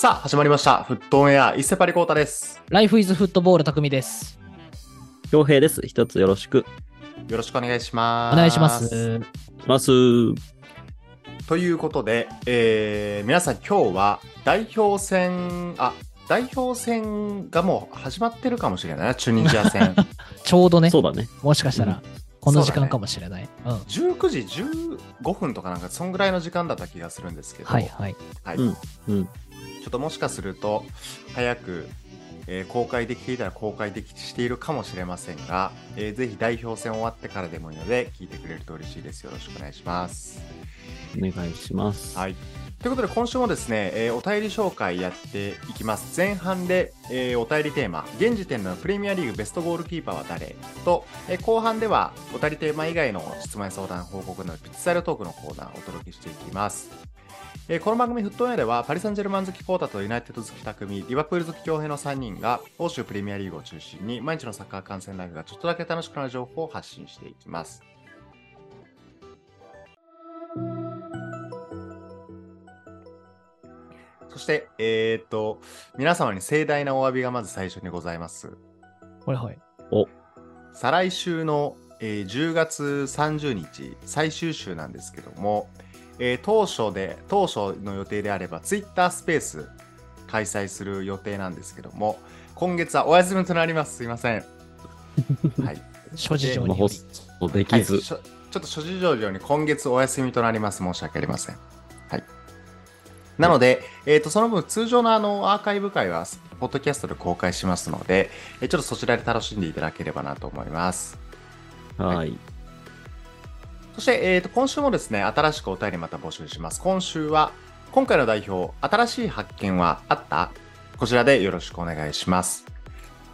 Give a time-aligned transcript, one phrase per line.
[0.00, 0.82] さあ、始まりました。
[0.84, 2.62] フットオンエア、伊勢パリコータです。
[2.70, 4.38] ライフイズフットボール匠です。
[5.30, 5.82] 恭平です。
[5.84, 6.64] 一つよろしく。
[7.28, 8.32] よろしくお願いします。
[8.32, 8.88] お願いします。
[8.88, 9.22] し
[9.66, 9.90] ます。
[11.46, 15.92] ということで、えー、皆さん今日は代表戦、あ、
[16.30, 19.94] 代表戦がもう始まってるかもしれないな、チュニジア戦。
[20.44, 21.28] ちょうどね、そうだね。
[21.42, 22.00] もしかしたら、
[22.40, 23.48] この時間かもしれない。
[23.66, 23.72] うん。
[23.72, 24.38] 19時
[25.22, 28.16] 15分とかなんか、そんぐらいの時間だった気がするんですけど、はいはい。
[28.44, 28.76] はいうん
[29.08, 29.28] うん。
[29.82, 30.84] ちょっともしかすると、
[31.34, 31.88] 早く、
[32.46, 39.22] えー公開できていたら公開できしているかもしれませんが、えーぜひ代表戦終わってからでもいいので、聞いてくれると嬉しいです。
[39.24, 40.40] よろしくお願いします。
[41.16, 42.16] お願いします。
[42.18, 42.36] はい。
[42.80, 46.16] ということで、今週もですね、えーお便り紹介やっていきます。
[46.16, 57.09] 前半で、えーお便りテーマ、現時点のプレミアリーグベストゴールキーパーは誰と、えー後半ではお便りテーマ以外の質問や相談、報告など、ピッツサイルトークのコーナーをお届けしていきます。
[57.72, 67.80] えーこの番組、フットオンエアでは、パリ・サンジェルマン好きコータとユナイテッド好き匠、リバプール好き強平の3人が、欧州プレミアリーグを中心に、毎日のサッカー観戦ライフがちょっとだけ楽しくなる情報を発信していきます。
[74.30, 75.60] そして、えーっと、
[75.96, 78.48] 皆様に盛大なお詫びがまず最初にございます。
[79.26, 79.58] はいはい。
[80.72, 85.68] 再来週の、えー10月30日、最終週なんですけども、
[86.20, 89.68] えー当初で、当初の予定であれば、ツイッタースペース
[90.28, 92.20] 開催する予定なんですけども、
[92.54, 93.96] 今月はお休みとなります。
[93.96, 94.44] すいません。
[95.64, 95.82] はい。
[96.14, 96.94] 諸事情により。
[96.94, 97.06] ス
[97.40, 98.00] トではい、きず。
[98.00, 100.78] しょちょっと諸事情上に今月お休みとなります。
[100.78, 101.56] 申し訳ありません。
[102.10, 102.24] はい。
[103.38, 106.26] なので、えっ、と、その分、通常のあの、アーカイブ会は、
[106.58, 111.18] ポッドキャストで公開しますので、えーちょっとそちらで楽しんでいただければなと思います。
[111.96, 112.36] はい。
[113.94, 116.80] そして、えー、と今週もですね、新しくお便りまた募集します。
[116.80, 117.52] 今週は、
[117.92, 120.50] 今回の代表、新しい発見はあった？
[120.96, 122.64] こちらでよろしくお願いします。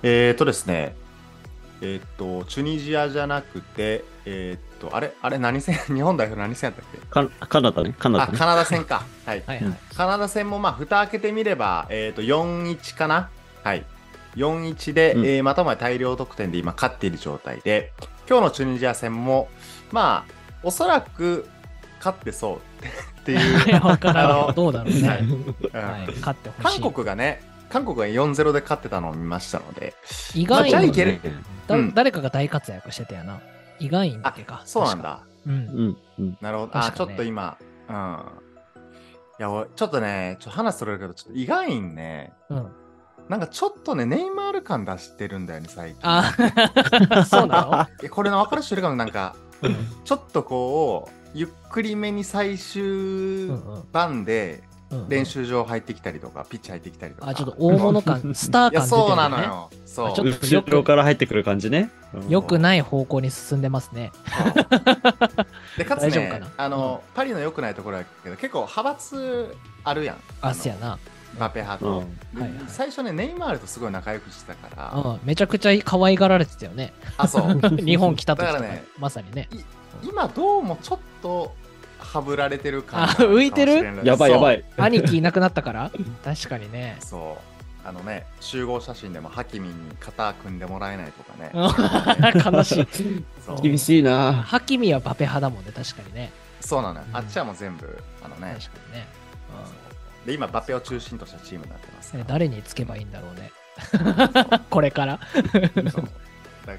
[0.02, 0.94] えっ、とですね、
[1.82, 7.38] えっ、と、チュニジアじゃなくて、えっ、と、あれ、あれ、何戦、 日本代表何戦やったっけ？
[7.38, 7.94] かカナダね。
[7.98, 8.38] カナあ、ダね。
[8.38, 9.02] カナダ戦か。
[9.26, 9.42] はい。
[9.46, 9.74] はいはい。
[9.94, 13.28] カナダ戦も、まあ、蓋開けてみれば、えっ、と、4-1かな？
[13.62, 13.84] はい。
[14.36, 17.92] 4-1で、うんえーまたも大量得点で今勝っている状態で、
[18.28, 19.48] 今日のチュニジア戦も、
[19.92, 20.35] まあ、
[20.66, 21.48] おそらく
[21.98, 22.56] 勝ってそう
[23.20, 23.68] っていう。
[23.68, 25.08] いやわからんあのけどどうだろうね。
[25.08, 26.06] はい。
[26.18, 26.92] 勝ってほし韓い。
[26.92, 29.94] 国がね、韓国が4-0で勝ってたのを見ましたので、
[30.34, 31.06] 意まあ外にじゃ
[31.68, 33.40] あ誰かが大活躍してたよな。
[33.78, 34.62] 意外にだけか。
[34.64, 35.02] そうなん。
[35.02, 35.20] だ。
[35.46, 35.52] うん。
[35.52, 35.96] うん。
[36.18, 36.38] うん。
[36.40, 36.76] なるほど。
[36.78, 37.56] あ、ちょっと今、
[37.88, 38.18] うん。
[39.38, 42.68] いや、俺ちょっとね、ちょっと話それるけど、ちょっと意外にね、うん。
[43.28, 46.00] なんかちょっとね、ネイマール感出してるんだよね、最近。
[46.02, 46.32] あ、
[47.28, 48.62] そうなえこれの分かる？
[48.62, 49.45] 人いるかも、なんか、の
[50.04, 57.28] ちょっとこう、ゆっくりめに最終うんうん盤でうんうん練習場入ってきたりとか、ピッチ入ってきたりとか。
[57.28, 59.06] あ、ちょっと大物感、 スター感出てる、ね。
[59.08, 59.42] そうなの。
[59.42, 59.70] よ。
[59.84, 60.08] そう。
[60.08, 61.90] あちょっとよ後ろから入ってくる感じね。
[62.14, 64.12] うんよくない方向に進んでますね。
[65.76, 66.46] でかつね大丈夫かな？
[66.56, 70.98] あの、パリの良くないところだけど結構派閥あるやんあ、のせやな。
[71.38, 72.16] バペ派と、うん。
[72.34, 75.20] ではいはい最初ねネイマールとすごい仲良くしてたから、うん。
[75.24, 76.92] めちゃくちゃ可愛がられてたよね。
[77.16, 79.48] あそう 日本来た時とか、だからねまさにね。
[80.02, 81.54] 今どうもちょっと
[81.98, 84.00] はぶられてる感あがあるかも 浮いてる？
[84.04, 84.64] やばいやばい。
[84.76, 85.90] 兄貴いなくなったから？
[86.24, 86.96] 確かにね。
[87.00, 87.38] そ
[87.84, 91.52] うあのね集合写真でもハキミンに肩組んでもらえないとかね
[92.52, 92.86] 悲しい。
[93.46, 94.32] そう厳しいな。
[94.32, 96.32] ハキミはバペ派だもんね、確かにね。
[96.60, 99.06] そうなのようんあっちはもう全部あのね確かにね。
[100.26, 103.52] で今バペを中心としたチームになってますうん、から誰につけばいいんだろうね。
[104.68, 105.20] これから。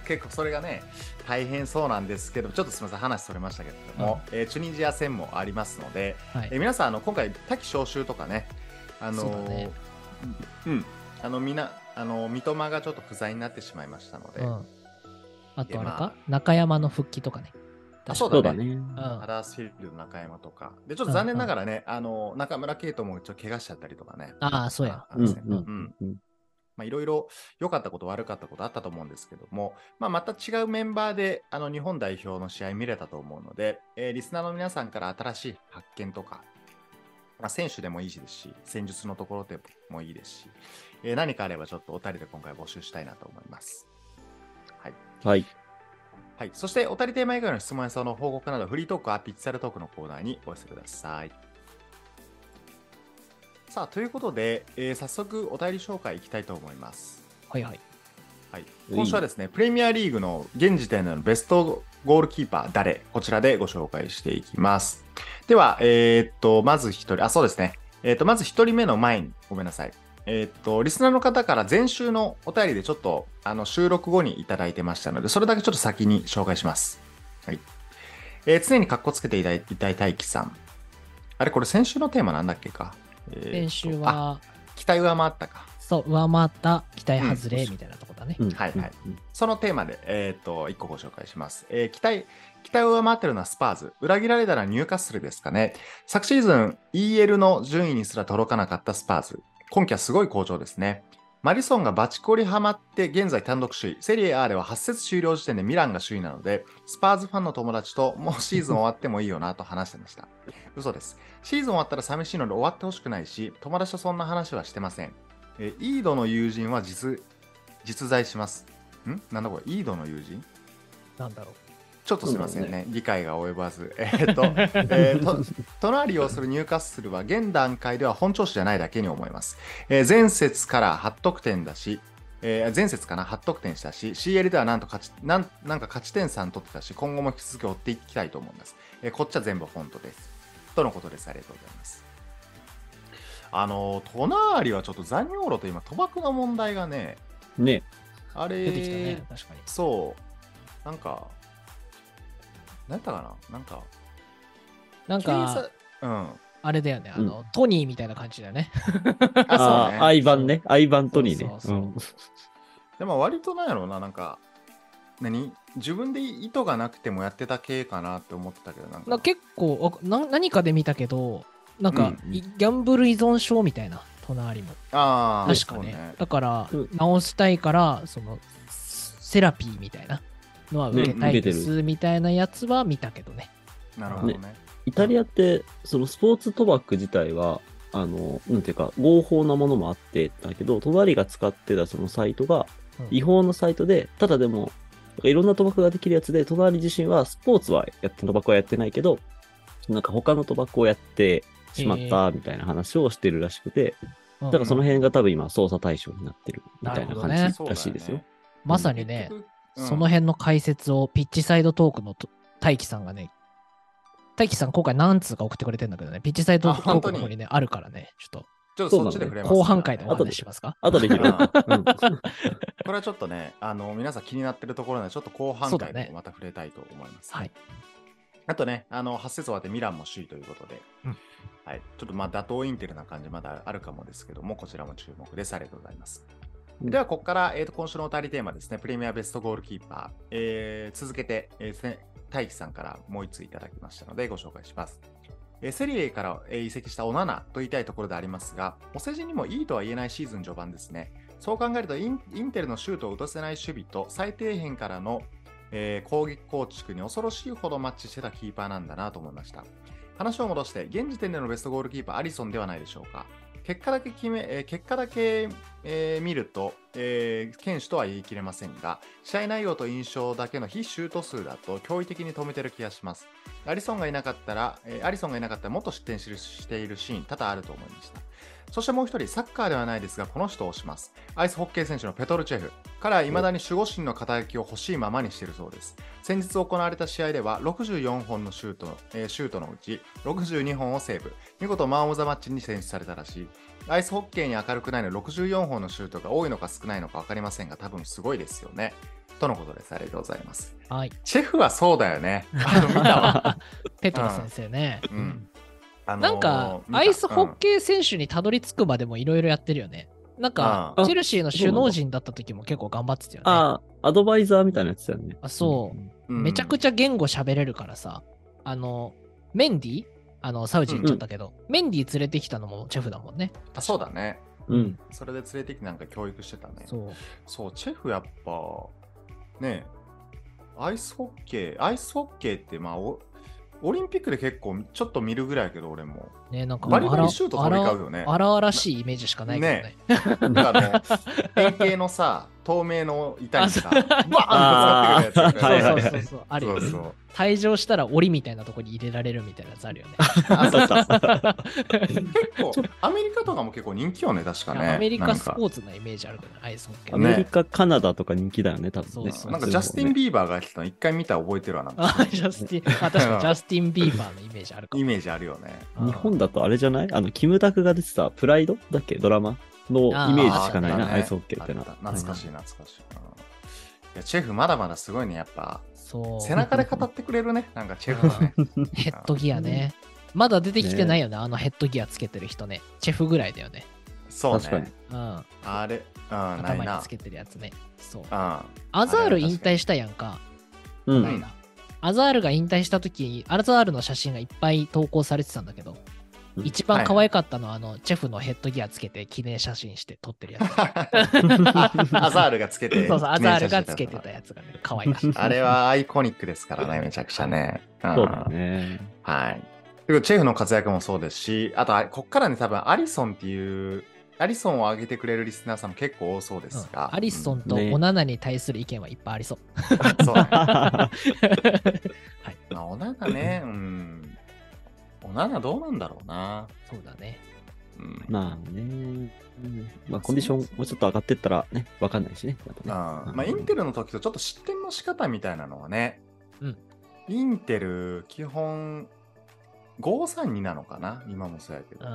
[0.06, 0.84] 結構それがね
[1.26, 8.50] 大変そうなんですけどちょっとすみません話それましたけれども、えーチュニジア戦もありますので、はいえー皆さんあの今回多期招集とかね
[9.00, 9.72] あのそうだね
[10.66, 10.86] うん
[11.24, 14.54] あのみんなあの三笘がちょっと不在になってしまいましたので、うん。
[14.56, 14.66] あと
[15.60, 17.52] あれいやまか中山の復帰とかね。
[18.08, 18.66] あそうだね。
[18.66, 25.06] うんハダースフィールドの中山とかでちょっと残念ながらね、あの中村圭斗もちょっと怪我しちゃったりとかねああ、そうや。
[25.16, 25.96] うん
[26.78, 27.28] まあ、いろいろ
[27.60, 36.44] 良かったこと悪かったことあったと思うんですけども、まあ、また違うメンバーであの日本代表の試合見れたと思うので、えーリスナーの皆さんから新しい発見とか、
[37.40, 40.50] まあ、選手でもいいですし、戦術のところでもいいですし、
[41.04, 43.88] えー何かあればちょっとお便りで今回募集したいなと思います。
[44.78, 44.94] はい。
[45.24, 45.46] はい。
[46.38, 51.32] はい、そして、お便りテーマ以外の質問やその報告など、フリートークはピッツァルトークのコーナーにお寄せください。
[53.70, 57.24] さあ、ということで、えー早速お便り紹介いきたいと思います。
[57.50, 57.80] はいはい。
[58.52, 63.02] はい、今週はですね、プレミアリーグの現時点でのベストゴールキーパー誰？
[63.12, 65.04] こちらでご紹介していきます。
[65.48, 67.74] では、えーっと、まず一人、あ、そうですね。
[68.04, 69.92] えっ、と、まず1人目の前に、ごめんなさい。
[70.30, 77.00] えっ、と、リスナーの方から前週のお便りでちょっと、あの、収録後にいただいてましたので、それだけちょっと先に紹介します。
[77.46, 77.60] はい。
[78.46, 80.56] えー常にカッコつけていたいいたい大輝さん。
[81.38, 82.94] あれ、これ先週のテーマなんだっけか？
[83.32, 84.40] えーと先週あ、は、
[84.76, 85.66] 期待上回ったか。
[85.80, 88.36] そう、上回った期待外れみたいなとこだね。
[88.38, 91.66] うんはいはいうんそのテーマで、えっ、と、1個ご紹介します。
[91.70, 92.26] えー期待、
[92.64, 93.94] 期待を上回ってるのはスパーズ。
[94.02, 95.74] 裏切られたらニューカッスルですかね。
[96.06, 99.40] 昨シーズン EL の順位にすら届かなかったスパーズ。
[99.70, 101.04] 今季はすごい好調ですね。
[101.44, 103.98] マディソンがバチコリハマって現在単独首位。
[104.02, 110.28] セリエ A では8節終了時点でミランが首位なので、スパーズファンの友達ともうシーズン終わってもいいよなと話してました。
[110.76, 111.18] 嘘です。
[111.44, 115.14] シーズン終わったら寂しいので終わってほしくないし、友達とそんな話はしてません。
[115.60, 117.22] えイードの友人は実
[117.86, 118.66] 実在します。
[119.08, 119.22] ん？
[119.32, 119.74] なんだこれ？
[119.74, 120.44] イードの友人？
[121.18, 121.67] なんだろう。
[122.08, 123.94] ちょっとすみませんね、そうだ理解が及ばず。
[124.00, 124.44] えーっと、
[124.96, 125.44] えーと、
[125.82, 129.58] 隣をするニューカッスルは現段階では本調子じゃないだけに思います。
[129.90, 132.00] えー前節から8得点だし、
[132.42, 138.78] えー前節かな、8得点したし、CL ではなんと勝ちなんなんか勝ち点3取ってたし、今後も引き続き追っていきたいと思います。
[139.04, 140.30] えーこっちは全部本当です。
[140.76, 141.28] とのことです。
[141.30, 142.06] ありがとうございます。
[143.52, 147.18] あのー、隣はちょっと残尿路と今、賭博の問題がね、
[147.58, 147.84] ね。
[148.34, 149.60] あれ、出てきたね、確かに。
[149.66, 150.16] そ
[150.86, 151.28] う、なんか、
[152.88, 153.58] なんやったかな？
[153.58, 153.84] なんか、
[155.08, 155.70] なんか、
[156.02, 156.28] うん。
[156.64, 158.72] あれだよね、あの、トニーみたいな感じだよね。
[159.48, 159.98] あ、あそうね。
[159.98, 160.62] あ、相番ね。
[160.68, 161.46] 相番トニーね。
[161.46, 161.96] そうそうそううん
[163.00, 164.40] でも割となんやろうな、なんか、
[165.22, 165.54] 何？
[165.76, 169.10] 自分で意図がなくてもやってた系かなって思ってたけど、なんか。
[169.12, 171.46] な結構あな、何かで見たけど、
[171.80, 174.74] なんか、うんいギャンブル依存症みたいな、隣も。
[174.92, 175.94] ああ、確かね。
[175.94, 176.88] そうだからうん、
[177.22, 180.22] 治したいから、その、セラピーみたいな
[180.72, 183.50] のは受けたいです、みたいなやつは見たけどね。
[183.98, 184.56] なるほどね。
[184.86, 187.62] イタリアって、そのスポーツ賭博自体は、
[187.92, 192.68] あの、なんていうか、合法なものもあって、だけど、隣が使ってたそのサイトが
[193.00, 194.72] うん違法なサイトで、ただでも、
[195.24, 199.20] いろんな賭博ができるやつで、隣自身はスポーツはやって、賭博はやってないけど、
[199.90, 201.44] なんか他の賭博をやって
[201.74, 204.10] しまったみたいな話をしてるらしくて、うん
[204.40, 208.22] だからその辺が多分今捜査対象になってるみたいな感じらしいですよ。
[208.64, 209.32] まさにね、
[209.78, 212.30] うんその辺の解説をピッチサイドトークのと
[212.60, 213.32] 大輝さんがね、
[214.36, 218.44] 大輝さん今回何通か送ってくれてんだけどね、ピッチサイドトークの方にね、あるからね、ちょっ
[218.78, 220.76] ちょっとそっちで触れます、と後半回でお後で話ししますか？
[220.82, 221.22] 後で拾う。
[221.24, 221.84] あうん
[222.86, 227.52] これはちょっとね、あの、皆さん気になってるところなので、ちょっと後半回でまた触れたいと思います、はい。
[228.46, 231.18] あとね、あの、8節終わってミランも首位ということで、うん
[231.66, 231.82] はい。
[231.98, 235.54] ちょっとまあ、打倒インテルな感じまだあるかもですけども、こちらも注目です。
[235.54, 236.26] ありがとうございます。
[236.82, 240.28] では、ここから、えー、と今週のお便りテーマですね、プレミアベストゴールキーパー。
[240.30, 241.98] えー続けて、えー
[242.30, 245.02] 大輝さんからもう一ついただきましたので、ご紹介します。
[245.62, 251.12] えーセリエから、えー移籍したオナナと言いたいところでありますが、お世辞にもいいとは言えないシーズン序盤ですね。
[251.40, 255.24] そう考えるとイン、インテルのシュートを打たせない守備と最底辺からの、
[255.72, 259.64] えー攻撃構築に恐ろしいほどマッチしてたキーパーなんだなと思いました。
[260.20, 263.26] 話を戻して、現時点でのベストゴールキーパー、アリソンではないでしょうか。
[263.68, 265.50] 結果だけ決め、えー結果だけ、
[265.84, 273.28] えー見ると、えー、堅守とは言い切れませんが、試合内容と印象だけの非シュート数だと驚異的に止めてる気がします。
[273.66, 278.22] アリソンがいなかったら、えーアリソンがいなかったらもっと失点しているシーン多々あると思いました。
[278.72, 281.14] そしてもう一人、サッカーではないですが、この人を推します。
[281.36, 282.72] アイスホッケー選手のペトルチェフ。
[283.00, 285.96] 彼は未だに守護神の肩書きを欲しいままにしているそうです。
[286.22, 291.34] 先日行われた試合では64本のシュート,、えーシュートのうち62本をセーブ。
[291.62, 293.48] 見事マン・オブ・ザ・マッチに選出されたらしい。
[293.88, 298.94] アイスホッケーに明るくないの64本のシュートが多いのか少ないのか分かりませんが、多分すごいですよね。
[299.40, 299.94] とのことです。
[299.94, 300.76] ありがとうございます。
[300.90, 301.12] はい。
[301.24, 302.46] チェフはそうだよね。
[302.54, 303.58] あの見たわ。
[304.02, 305.02] ペトロ先生ね。
[305.12, 305.48] うん
[306.08, 310.10] あのーなんか、アイスホッうんケー選手にたどり着くまでもいろいろやってるよね。
[310.40, 313.44] なんか、あチェルシーの首脳陣だった時も結構頑張ってたよね。
[313.46, 315.36] ああ、アドバイザーみたいなやつだよね。
[315.42, 315.92] あそ
[316.30, 318.24] ううんめちゃくちちゃ言語喋れるからさ、
[318.64, 319.14] あの、
[319.54, 320.06] メンディ
[320.42, 323.52] あの、サウジに行っちゃったけど、メンディ連れてきたのもチェフだもんね。
[323.76, 323.82] ゃ。
[323.82, 324.40] そうだね。
[324.68, 325.00] うん。
[325.12, 326.86] それで連れてきてなんか教育してたね。
[326.86, 327.02] そう。
[327.46, 328.88] そう、チェフやっぱ、
[329.60, 329.86] ね
[330.80, 333.20] アイスホッケー、アイスホッケーって、まあ、お
[333.82, 336.30] オリンピックで結構ちょっと見るぐらいやけど、俺も。
[336.52, 340.38] ね、なんかバリバリあらシュート取り交うよねあら荒々しいイメージしかないけどね。
[340.40, 341.02] なんかあの、
[341.62, 343.94] 円形のさ、透明の板にさ、あ
[344.24, 345.84] バーンってぶつかってくるやつ。
[345.86, 346.42] はいはいはいそうそうそう。
[346.50, 346.82] あるよね。
[346.82, 347.14] そうそう。
[347.34, 350.16] 退場したら檻みたいなとこに入れられるみたいなやつあるよね。
[350.18, 350.32] 結
[352.58, 354.96] 構、アメリカとかも結構人気よね、確かね。
[354.96, 357.26] アメリカスポーツのイメージあるけどね、アイスホッケーアね。
[357.30, 359.12] メリカ、カナダとか人気だよね、多分ね。
[359.14, 361.94] そうそうなんかジャスティン・ビビーバーがやってたの一回見たら覚えてるわな。
[361.96, 365.02] あ、ジャスティン、あ、確かにジャスティン・ビーバーのイメージあるかも。
[365.02, 365.80] イメージあるよね。
[366.00, 367.08] 日本だとあれじゃない？
[367.12, 368.78] あの、キムタクが出てたプライド？
[368.90, 369.16] だっけ？
[369.16, 369.58] ドラマ？
[369.90, 371.84] のイメージしかないな、あーアイスホッケーっての。
[371.84, 373.02] 懐かしい、懐かしい。
[373.12, 373.28] うん
[374.18, 375.80] いやチェフまだまだすごいね、やっぱ。
[375.94, 376.42] そう。
[376.42, 378.54] 背中で語ってくれるね、 なんかチェフはね。
[378.96, 379.94] ヘッドギアね。
[380.34, 382.82] まだ出てきてないよね、あのヘッドギアつけてる人ね。
[383.00, 383.86] チェフぐらいだよね。
[384.30, 384.92] そう確かにね。
[385.12, 385.46] うん。
[385.66, 387.08] あれ、うん、頭につ。
[387.08, 387.72] けてるやつね。
[388.00, 388.24] そう。
[388.24, 388.30] うん。
[388.30, 388.66] ア
[389.06, 390.40] ザール引退したやんか。
[391.06, 391.24] うん。
[391.24, 391.54] ないな
[392.02, 395.98] アザールが引退した時に、アザールの写真がいっぱい投稿されてたんだけど、うん
[396.64, 400.64] 一番可愛かったのは、あの、チェフのヘッドギアつけて記念写真して撮ってるやつ。
[400.80, 401.92] あ
[402.26, 403.08] アザールがつけて。
[403.08, 405.44] そうそう、アザールがつけてたやつがね、可愛かった。
[405.44, 407.82] あれはアイコニックですからね、めちゃくちゃね。
[408.04, 409.00] んそうだね。
[409.24, 409.62] はい。
[410.08, 414.04] でチェフの活躍もそうですし、あとあ、こっからね、多分アリソンっていう、
[414.40, 417.08] アリソンを上げてくれるリスナーさんも結構多そうですが。
[417.08, 419.58] うんアリソンとねオナナに対する意見はいっぱいありそう。
[419.60, 420.44] うんそうね。
[420.52, 421.10] は
[422.52, 424.17] い、まあ、オナナね、うん。
[425.30, 426.68] オナナどうなんだろうな。
[426.90, 427.40] そうだね。
[428.00, 428.26] うん。
[428.30, 429.32] まあね。
[430.08, 432.58] まあ、コンディションもうちょっと上がってったらね、わかんないしね。
[432.68, 436.22] またねうんまあ、インテルの時とちょっと失点の仕方みたいなのはね、
[436.62, 436.78] うん
[437.30, 439.08] インテル、基本、
[440.00, 442.06] 532なのかな今もそうやけど。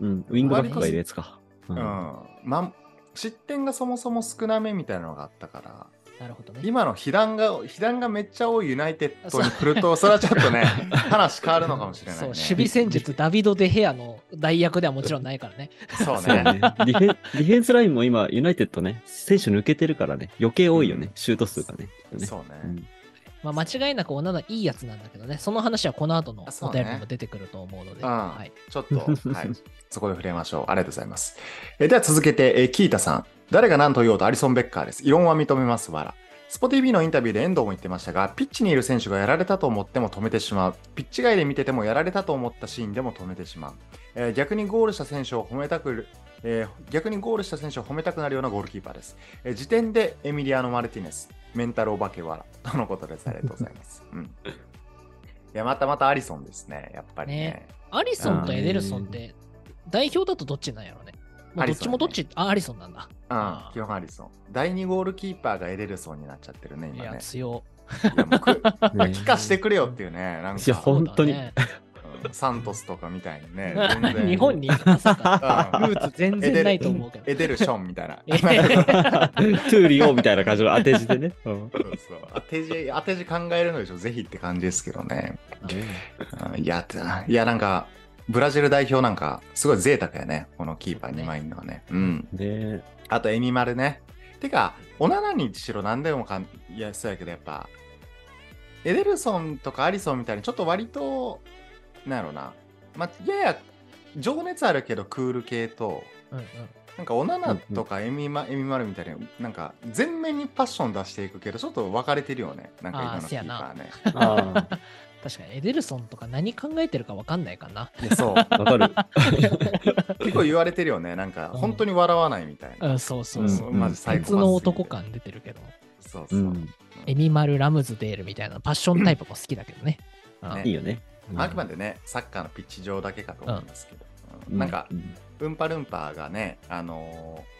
[0.00, 0.24] うん。
[0.28, 1.38] ウィングバックがいるやつか。
[1.68, 2.16] ううんん。
[2.42, 2.72] ま、
[3.14, 5.86] 失点がそもそも少なめみたいなのがあったから、
[6.20, 6.60] なるほどね。
[6.62, 12.34] 今の被弾が、被弾がめっちゃ多いユナイテッドに来ると、それはちょっとね、 話変わるのかもしれないそう、ね。
[12.34, 15.70] 守備戦術、ダビド・デ・ヘアの代役ではもちろんないからね。
[16.04, 16.44] そうそうね。
[16.44, 16.52] ね。
[16.52, 21.88] ディフェンディフェンスラインも今、ユナイテッドね、選手抜けてるからね、余計多いよね、シュート数がね。
[22.12, 22.60] ねそうね。
[22.64, 22.86] うん
[23.42, 28.52] まあ、間違いなくオナナいいやつなんだけどね、その話はこの後のお便りにも出てくると思うので、うんはい。
[28.70, 29.50] ちょっと、はい。
[29.88, 30.64] そこで触れましょう。
[30.68, 31.36] ありがとうございます。
[31.78, 33.24] えでは続けて、えーキータさん。
[33.50, 35.02] 誰が何と言おうとアリソン・ベッカーです。
[35.04, 35.90] 異論は認めます。
[35.90, 36.14] わら。
[36.50, 40.74] スポ TV のインタビューで遠藤も言ってましたが、ピッチにいる選手がやられたと思っても止めてしまう。
[40.96, 43.74] ピッチ外で見ててもやられたと思ったシーンでも止めてしまう。
[44.16, 46.08] えー逆にゴールした選手を褒めたく、
[46.42, 49.16] えー逆にゴールした選手を褒めたくなるようなゴールキーパーです。
[49.44, 53.28] えー時点でエミリアーノ・マルティネス、メンタルお化けわらとのことです。
[53.28, 54.02] ありがとうございます。
[54.12, 54.24] うん。
[54.24, 54.28] い
[55.52, 56.90] や、またまたアリソンですね。
[56.92, 57.36] やっぱりね。
[57.36, 59.36] ねアリソンとエデルソンって、
[59.88, 61.12] 代表だとどっちなんやろね。
[61.54, 63.08] もうどっちもどっち、あ、アリソンなんだ。
[63.30, 64.28] うん、基本アリソン。
[64.52, 67.18] 第2ゴールキーパーがエデルソンになっちゃってるね、いや、今ね。
[67.20, 67.62] 強。
[68.04, 68.60] いやもうく ね
[69.06, 71.34] 聞かしてくれよっていうね、なんいやか、本当に
[72.32, 73.74] サントスとかみたいにね、
[74.26, 77.24] 日本にいるまさかうんルーツ全然ないと思うけど。
[77.26, 78.18] エデルションみたいな。
[78.26, 81.32] えトゥーリオみたいな感じの当て字でね。
[81.44, 85.38] うんそうそう当て字、当て字考えるのでしょ、ぜひって感じですけどね。
[85.62, 86.86] うんいや、
[87.26, 87.86] いや、なんか、
[88.30, 91.82] ブラジル代表なんか、すごい贅沢やね、このキーパー2枚いるのはね。
[91.90, 92.28] うん。
[92.32, 94.02] ねあと、エミマルね。
[94.38, 97.68] てか、オナナにしろ何でもかん、いや、そうやけど、やっぱ、
[98.84, 101.40] エデルソンとかアリソンみたいに、ちょっと割と、
[102.06, 102.52] なんやろな、
[102.96, 103.58] まあ、やや
[104.16, 106.46] 情熱あるけどクール系と、うんうん
[106.96, 112.72] なんかオナナとかエミマ,、エミマルみたいに、なんか全面にパッション出していくけど、ちょっと分かれてるよね。
[112.82, 114.78] なんか今のキーパーね。
[115.20, 117.90] あ確かにエデルソンとか何考えてるか分かんないかな。
[118.02, 118.34] いやそう。
[118.36, 118.88] あ、わかる。
[120.20, 121.16] 結構言われてるよね。
[121.16, 122.88] なんか、本当に笑わないみたいな。
[122.88, 123.68] うん、そうそうそう。
[123.68, 125.60] うんマジ最別の男感出てるけど。
[126.00, 126.42] そうそうう。
[126.44, 126.68] ん。
[127.06, 129.98] エミマル・ラムズデールみたいなパッションタイプも好きだけどね。
[130.42, 131.00] うんねいいよね。
[131.36, 134.04] あくまでね、サッカーのピッチ上だけかと思いますけど。
[134.48, 137.59] うんうなんか、うんウンパルンパがね、あのー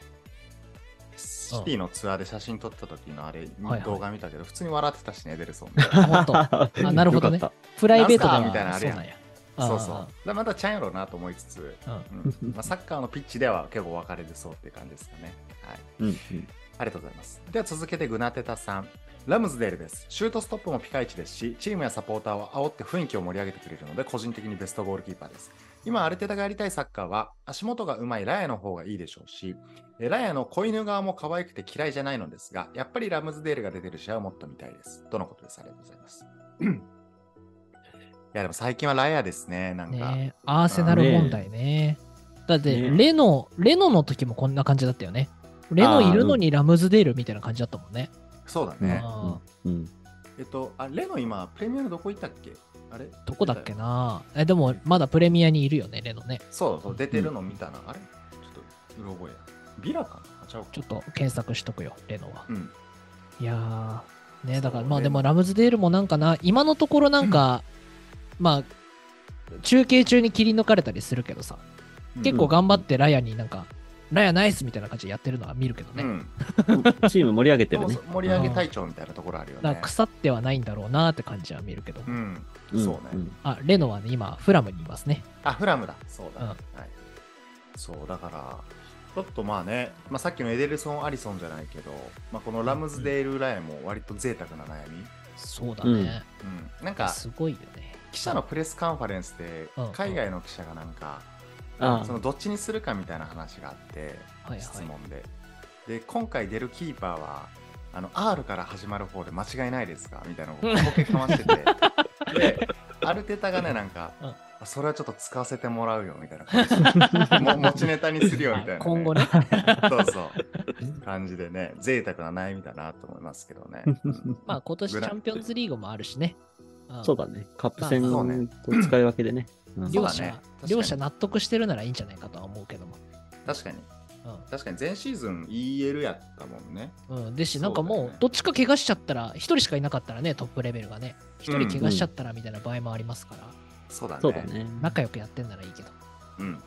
[1.20, 5.70] シティのツアーで写真撮った時のあれ、はい動画見たけど、普通に笑ってたしね、エデルソン。
[5.92, 6.36] あ本当
[6.88, 7.40] あなるほどね
[7.78, 9.20] プライベートでなんすかみたいなあるやん
[9.58, 9.80] そう。
[9.80, 15.34] そうまたちゃんやろうなと思いつつ、うんまあ、サッカーのピッチでは結構分かれてそうっていう感じですかね。
[15.62, 15.78] はい。
[16.00, 16.48] うんうん
[16.78, 17.42] ありがとうございます。
[17.52, 18.88] では続けてグナテタさん。
[19.26, 20.06] ラムズデールです。
[20.08, 25.50] シュートストップもピカイチですし、チームやサポーターを煽って雰囲気を盛り上げてくれるので、個人的にベストゴールキーパーです。
[25.84, 29.56] 今、アルテタがやりたいサッカーは、足元がうまいラヤの方がいいでしょうし、
[29.98, 35.04] えラヤの子犬側も可愛くて嫌いじゃないのですが、やっぱりラムズデールが出てる試合をもっと見たいです。
[35.10, 35.58] とのことです。
[35.60, 36.26] ありがとうございます。
[36.60, 36.66] い
[38.34, 39.74] や、でも最近はラヤですね。
[39.74, 40.12] なんか。
[40.12, 41.98] ねアーセナル問題ね。
[42.46, 45.28] だって、ねレノ、レノの時もこんな感じだったよね。
[45.70, 48.10] レノいるのにラムズデールみたいな感じだったもんね。
[48.46, 49.00] そうだね。
[49.02, 49.86] あうん
[50.38, 52.52] えっと、あ、レノ今、プレミアムどこ行ったっけ？
[52.90, 53.08] あれ？
[53.26, 54.22] どこだっけな？
[54.34, 56.40] え、でも、まだプレミアにいるよね、レノね。
[56.50, 57.80] そうそう、出てるの見たな。
[57.86, 57.98] あれ？
[57.98, 59.38] ちょっと、うろ覚えや。
[59.80, 60.46] ビラかな？
[60.46, 62.44] ちょっと検索しとくよ、レノは。
[62.48, 62.70] うん。
[63.40, 67.62] いやー、ね、だからまあでもラムズデールもなんかな、今のところなんか、
[68.38, 68.64] まあ、
[69.62, 71.56] 中継中に切り抜かれたりするけどさ、
[72.22, 73.66] 結構頑張ってラヤになんか、
[74.12, 76.02] ラヤナイスみたいな感じでやってるのは見るけどね。
[76.02, 76.26] うん。
[77.08, 77.98] チーム盛り上げてるね。
[78.12, 79.78] 盛り上げ隊長みたいなところあるよね。
[79.80, 82.02] 腐ってはないんだろうなって感じは見るけど。
[82.06, 82.44] うん。
[82.72, 83.22] うんそうね。
[83.22, 85.22] んあ、レノはね、今、フラムにいますね。
[85.44, 85.94] あ、フラムだ。
[86.08, 86.42] そうだ。
[86.42, 86.58] うんはい。
[87.76, 88.58] そう、だから、
[89.14, 91.90] ちょっとまあね、まあ、さっきのエデルソン・アリソンじゃないけど、
[92.32, 95.04] まあ、このラムズデール・ラヤも割と贅沢な悩み。
[95.36, 96.22] そうだね。
[96.80, 96.84] うん。
[96.84, 97.96] なんか、すごいよね。
[98.12, 101.20] 記者のプレスカンファレンスでうん、海外の記者がなんか、
[101.80, 105.24] あそのどっちにするかみたいな話があって、はいはい質問で。
[105.86, 107.48] で、今回出るキーパーは、
[107.92, 111.64] あの R から始まる方で間違いないですかみたいなのをボケかましてて。
[112.38, 112.68] で、
[113.02, 116.76] アルテタがね、なんか、うんあそれはちょっと使わせてもらうよみたいな感じ
[117.44, 118.78] も持ちネタにするよみたいな、ね。
[118.80, 119.26] 今後ね。
[119.88, 121.00] そうそう。
[121.02, 123.84] 感じでね、贅沢な悩みだなと思いますけどね。
[124.46, 126.36] まあ今年チャンピオンズリーグもあるしね。
[126.92, 127.46] んそうだね。
[127.56, 129.46] カップ戦まあそうねと使い分けでね。
[129.76, 130.34] うん両者、ね
[130.66, 132.96] 両者納得してるならいいんじゃないかとは思うけども。
[133.46, 133.78] 確かに。
[134.50, 136.92] 確かに前シーズン EL やったもんね。
[137.08, 137.26] うん。
[137.26, 143.48] うん、ですし、なんかもう、どっちか怪我しちゃったら、一人しかいなかったらね、トップレベルがね、一人怪我しちゃったらみたいな場合もありますから、
[143.88, 144.20] そうだね。
[144.20, 144.66] そうだね。
[144.82, 145.88] 仲良くやってんならいいけど。
[146.38, 146.62] うん。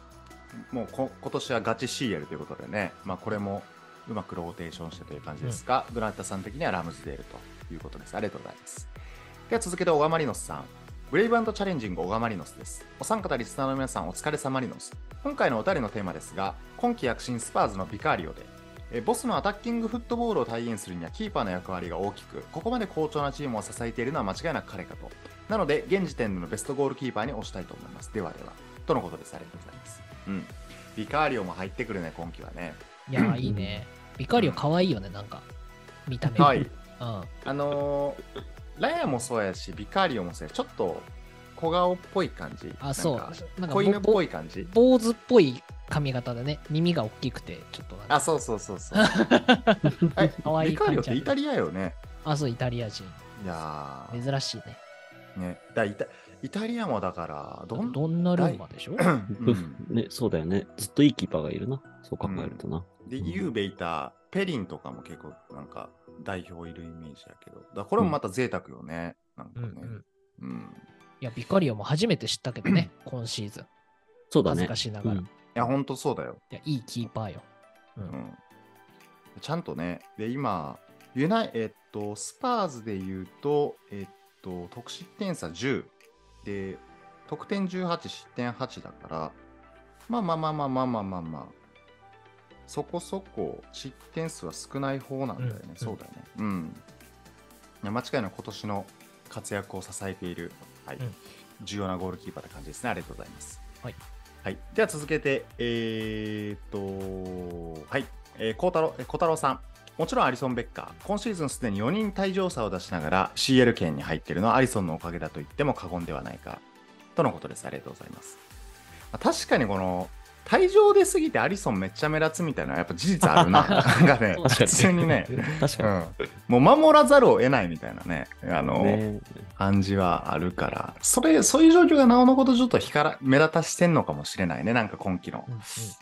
[0.72, 3.64] もうこ今年はガチ CL ということでね、まあこれも
[4.08, 7.24] うまくローテーションしてという感じですが、ブランタさん的にはラムズデール
[7.68, 8.16] ということです。
[8.16, 8.88] ありがとうございます。
[9.50, 10.64] では続けて、小川マリノスさん。
[11.14, 12.84] ブレイブチャレンジング小川マリノスです。
[13.00, 14.92] お三方リスナーの皆さん、お疲れ様マリノス。
[15.22, 18.42] 今回のお便りのテーマですが、今季躍進スパーズのビカーリオで、
[18.92, 25.12] えボスのアタッキングフットボールを体現するにはキーパーの役割が大きく、ここまで好調なチームを支えているのは間違いなく彼かと。
[25.50, 28.12] なので、現時点でのベストゴールキーパーに推したいと思います。
[28.12, 28.52] ではでは。
[28.88, 29.36] とのことです。
[29.36, 30.02] ありがとうございます。
[30.28, 30.46] うん。
[30.96, 32.74] ビカーリオも入ってくるね、今季はね。
[33.12, 33.86] いやー、いいね。
[34.18, 35.44] ビカリオ可愛いよね、なんか。
[36.08, 36.40] 見た目。
[36.40, 36.62] はい。
[36.62, 36.68] うん。
[37.00, 41.02] あのーラヤもそうやし、ビカーリオもそうや、ちょっと
[41.56, 42.74] 小顔っぽい感じ。
[42.80, 43.34] あ、そうなんか。
[43.60, 44.68] なんか子犬っぼぽい感じ。
[44.74, 49.04] 坊主っぽい髪型でね、耳が大きくて、ちょっとなんかあ、そうそうそうそう。
[50.18, 51.96] え 可愛いビカーリオってイタリアよね。
[52.26, 53.04] あ、そう、イタリア人。
[53.44, 54.78] いやー珍しいね。
[55.38, 55.60] ね。
[55.76, 56.06] だイタ
[56.42, 58.94] イタリアもだから、どんドンナルンマでしょ？
[58.94, 60.68] うんね、そうだよね。
[60.78, 61.82] ずっといいキーパーがいるな。
[62.02, 62.84] そう考えるとな。
[63.08, 65.90] で、ユーベいたペリンとかも結構なんか
[66.24, 67.60] 代表いるイメージやけど。
[67.60, 69.16] だからこれもまた贅沢よね。
[69.38, 69.68] なんかね。
[69.68, 70.06] うんうん。
[70.42, 70.76] うん。
[71.22, 73.66] いや、ビカリオも初めて知ったけどね、今シーズン。
[74.30, 74.76] そうだね恥ずか。
[74.76, 75.20] しながら。
[75.20, 76.38] うんいいや、ほんとそうだよ。
[76.50, 77.42] や、いいキーパーよ。
[77.98, 78.02] う。
[78.02, 78.38] うんん。
[79.40, 80.80] ちゃんとね、で、今、
[81.16, 85.86] ユナイえっと、スパーズで言うと、えっと、得失点差10。
[86.44, 86.78] で、
[87.28, 89.32] 得点18、失点8だから、
[90.10, 91.46] まあまあまあまあまあまあまあまあ、
[92.68, 95.60] そこそこ失点数は少ない方なんだよね。
[95.70, 96.24] うんそうだよね。
[96.38, 96.76] うん。
[97.84, 98.86] いや間違いなく今年の
[99.30, 100.52] 活躍を支えている、
[100.86, 101.16] はいうん
[101.64, 102.90] 重要なゴールキーパーって感じですね。
[102.90, 103.62] ありがとうございます。
[103.82, 103.96] はい。
[104.44, 108.06] はい、では続けて、えー、っと、はい、
[108.38, 109.60] えー、孝太郎、えー孝太郎さん。
[109.98, 116.60] もちろんアリソン・ベッカー、今シーズンすでに4人退場者を出しながら CL 圏に入っているのはアリソンのおかげだと言っても過言ではないか、
[117.16, 117.66] とのことです。
[117.66, 118.38] ありがとうございます。
[119.12, 120.10] まあ確かにこの、
[120.46, 123.64] 退場で過ぎてアリソンめっちゃ目立つみたいなやっぱ事実あるな。
[123.68, 125.26] なんかね、普通にね、
[125.60, 128.84] 確かうん、もう守らざるを得ないみたいなね、あの、に。
[128.84, 129.20] ね
[129.58, 134.74] 感じはあるから、それ、そういう状況がなおのことちょっと光ら目立たしてんのかもしれないね。
[134.74, 135.46] なんか今季の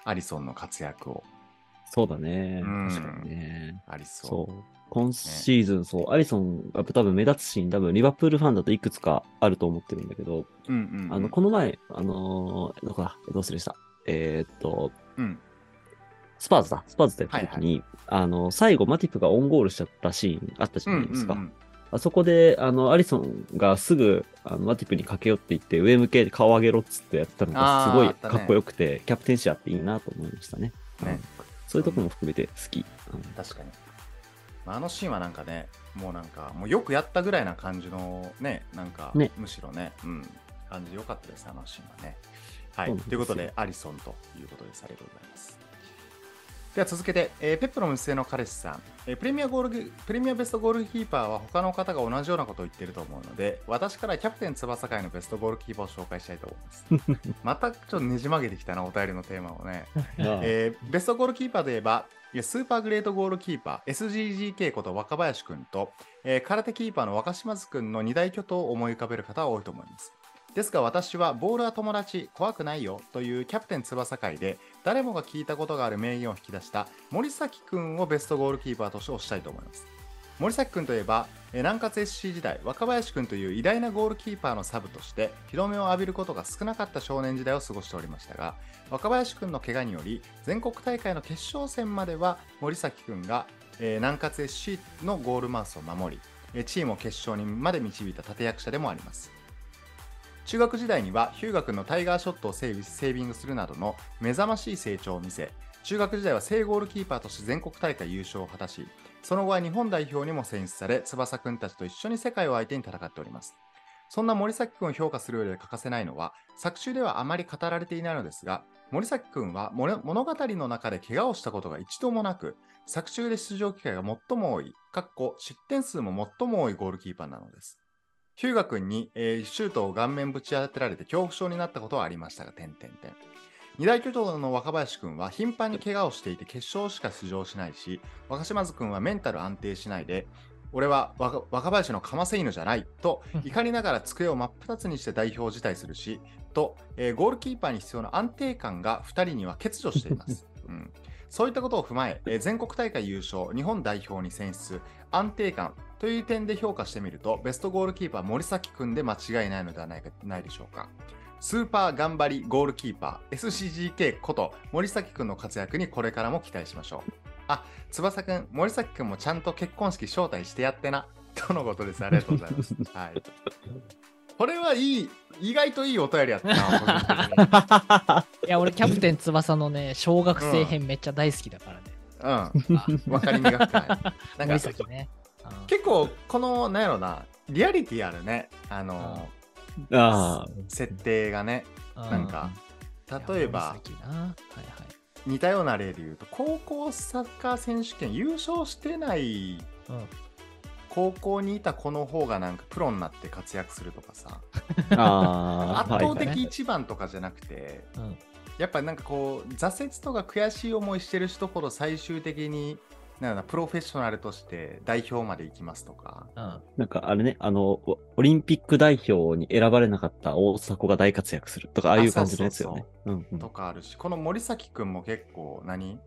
[0.04, 1.24] アリソンの活躍を。
[1.86, 2.62] そうだね。
[2.64, 3.84] うん確かにね。
[3.88, 4.30] ありそう。
[4.30, 4.82] そう。
[4.90, 13.76] 今シーズン、そう、アリソンが多分目立つシーン、多分リバプールファンだといくつかあると思ってるんだけど、うんうんうん、あの、この前、あのーどこだ、どうするした？
[14.06, 15.40] えーっと、うん、
[16.40, 16.84] スパーズだ。
[16.88, 21.34] スパーズでやった時に、あの、最後、マティプがオウンゴールしちゃったシーンあったじゃないですか。
[21.34, 21.54] うんうんうん
[21.94, 30.72] あそこで、あの、アリソンがすぐ、あのマティプに駆け寄っていって、上向けて顔上げろっつってやったのが、すごいかっこよくて、キャプテンシーっていいなと思いましたね。
[31.04, 32.86] ねうんそういうところも含めて好き。
[33.14, 33.70] うん確かに。
[34.66, 40.30] まああのシーンはなんかね、もうなんか、もうよくやったぐらいな感じのね、なんか、ねむしろね、うん、
[40.70, 42.18] 感じ良かったです、あのシーンはね。
[42.76, 42.96] はい。
[42.98, 44.84] ということで、アリソンということです。
[44.84, 45.60] ありがとうございます。
[46.76, 57.34] では続けて、えーペップの無声の彼氏さん、えープレミアゴールプレミアベストゴールキーパーは他の方が同じようなことを言っていると思うので、私からキャプテン翼会のベストゴールキーパーを紹介したいと思います。
[57.44, 59.86] またちょっとねじ曲げてきたな、お便りのテーマをね。
[60.18, 63.92] えーベストゴールキーパーといえば、いやスーパーグレートゴールキーパー、
[64.56, 65.92] SGGK こと若林くんと、
[66.24, 70.14] えー空手キーパーの若島津くんの二大巨頭を思い浮かべる方は多いと思います。
[70.54, 79.86] ですが私はボールは友達怖くないよというキャプテン翼会で誰もが聞いたことがある名言を引き出した森崎くんをベストゴールキーパーとして推したいと思います。
[80.40, 88.56] 森崎くんといえば南葛 SC 時代若林くんという偉大なゴールキーパーのサブとして広めを浴びることが少なかった少年時代を過ごしておりましたが
[88.90, 93.46] 若林くんの怪我により全国大会の決勝戦までは森崎くんが、
[93.80, 96.20] えー南葛 SC のゴールマウスを守
[96.56, 99.41] りチームを決勝にまで導いた立役者でもあります。
[100.52, 105.50] 中学時代にはヒューガ君のタイガーショットをセービセービングするなどの目覚ましい成長を見せ
[105.86, 108.86] 中学時代は正ゴールキーパーとして全国大会優勝を果たし
[109.24, 113.56] その後は日本代表にも選出され翼くんたちと一緒に世界を相手に戦っております。
[114.10, 127.81] そんな森崎くんを評価する上で欠かせないのは作中ではあまり語られていないのですが森崎くんは物語の中で怪我をしたことが一度もなく作中で出場機会が最も多いかっこ失点数も最も多いゴールキーパーなのです。
[128.42, 133.14] ヒューガ君に、えーシュートを顔面ぶち当てられて恐怖症になったことはありましたが、点々点。
[133.78, 140.26] 二大巨頭の若林君は頻繁に怪我をしていて決勝しか出場しないし、若島津君はメンタル安定しないで、
[140.74, 146.20] 俺は若若林のかませ犬じゃないと怒りながら机を真っ二つにして代表辞退するし、
[146.56, 150.48] と、えーゴールキーパーに必要な安定感が2人には欠如しています。
[150.68, 150.92] うん
[151.32, 160.90] そういったことを踏まえ、え全国大会優勝、日本代表に選出、安定感という点で評価してみると、ベストゴールキーパー森崎君で間違いないのではないかないでしょうか。
[161.40, 167.12] スーパー頑張りゴールキーパー SCGK こと森崎君の活躍にこれからも期待しましょう。
[167.48, 171.08] あ、翼くん、森崎君もちゃんと結婚式招待してやってな。
[171.34, 172.04] とのことです。
[172.04, 172.76] ありがとうございます。
[172.94, 174.11] はい。
[174.38, 175.10] これはいい、
[175.42, 176.48] 意外といいお便りやった
[177.46, 181.82] な、 いや、俺、キャプテン翼のね、小学生編めっちゃ大好きだからね。
[182.20, 182.30] うん。
[182.30, 182.52] あ
[183.10, 183.88] わかりみが深い。
[183.88, 185.10] なん森か崎ね。
[185.16, 185.22] うん
[185.68, 189.28] 結構このなんやろなリアリティあるねあの
[189.92, 191.66] あ設定がね
[191.96, 192.52] なんか
[193.28, 193.76] 例えば。
[195.28, 200.08] 似たような例で言うと高校サッカー選手権優勝してないうん
[200.94, 204.42] 高校にいた子の方がなんかプロになって活躍するとかさ
[204.92, 204.96] あ。
[204.96, 205.80] ああ。
[205.88, 208.18] 圧倒はい的一番とかじゃなくてうん
[208.58, 212.78] やっぱなんかこう挫折とか悔しい思いしてる人ほど最終的に
[213.22, 222.86] なんプロフェッショナルとして代表まで行きますとかうんなんかあれね、あの、オオリンピック代表に選ばれなかった大迫が大活躍するとか、ああいう感じのやつよね。
[223.40, 226.00] とかあるし、この森崎くんも結構何、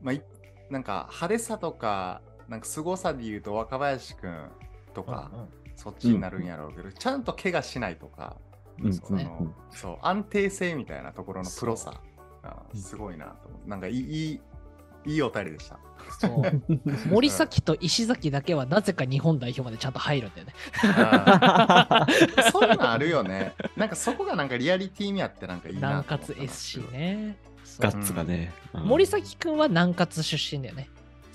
[0.00, 0.22] まあ、い
[0.70, 4.48] なんか派手さとか、なんか凄さで言うと若林くん
[4.92, 8.36] とか、うんうんそっちになるんやろうけど、ちゃんと怪我しないとか、
[8.82, 12.02] うんそうねそのそう安定性みたいなところのプロさ、
[12.42, 13.68] あうんすごいなと思う。
[13.68, 14.32] なんかいい、い
[15.06, 15.78] い、いいお便りでした。
[16.18, 16.62] そう
[17.08, 20.54] 森崎と石崎だけはなぜか日本代表までちゃんと入るんだよね。
[22.52, 23.54] そういうのあるよね。
[23.78, 26.92] なんかそこがなんかリアリティにあってなんかいいな南と思ったな葛 SC。
[26.92, 27.38] ね。
[27.78, 28.52] ガッツがね。
[28.74, 30.90] うん森崎くんは南葛出身だよね。